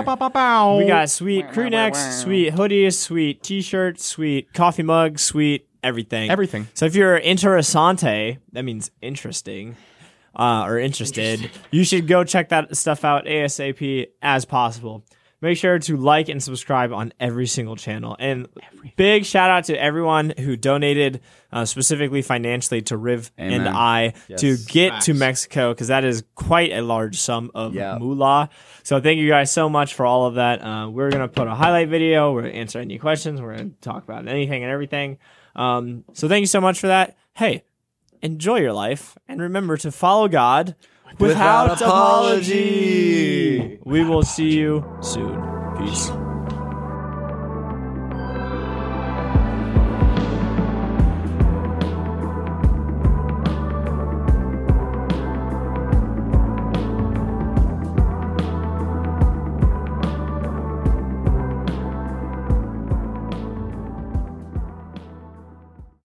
[0.78, 6.30] We got sweet crew necks, sweet hoodies, sweet t-shirts, sweet coffee mugs, sweet everything.
[6.30, 6.68] Everything.
[6.74, 9.76] So if you're interessante, that means interesting,
[10.36, 15.04] uh, or interested, you should go check that stuff out ASAP as possible.
[15.40, 18.16] Make sure to like and subscribe on every single channel.
[18.18, 18.48] And
[18.96, 21.20] big shout out to everyone who donated
[21.52, 23.60] uh, specifically financially to Riv Amen.
[23.60, 24.64] and I to Yes.
[24.64, 27.98] get to Mexico because that is quite a large sum of Yeah.
[27.98, 28.48] moolah.
[28.82, 30.60] So thank you guys so much for all of that.
[30.60, 32.32] Uh, we're gonna put a highlight video.
[32.32, 33.40] We're gonna answer any questions.
[33.40, 35.18] We're gonna talk about anything and everything.
[35.54, 37.16] Um, so thank you so much for that.
[37.34, 37.62] Hey,
[38.22, 40.74] enjoy your life and remember to follow God
[41.18, 43.78] Without apology.
[43.84, 45.42] We will see you soon.
[45.78, 46.10] Peace.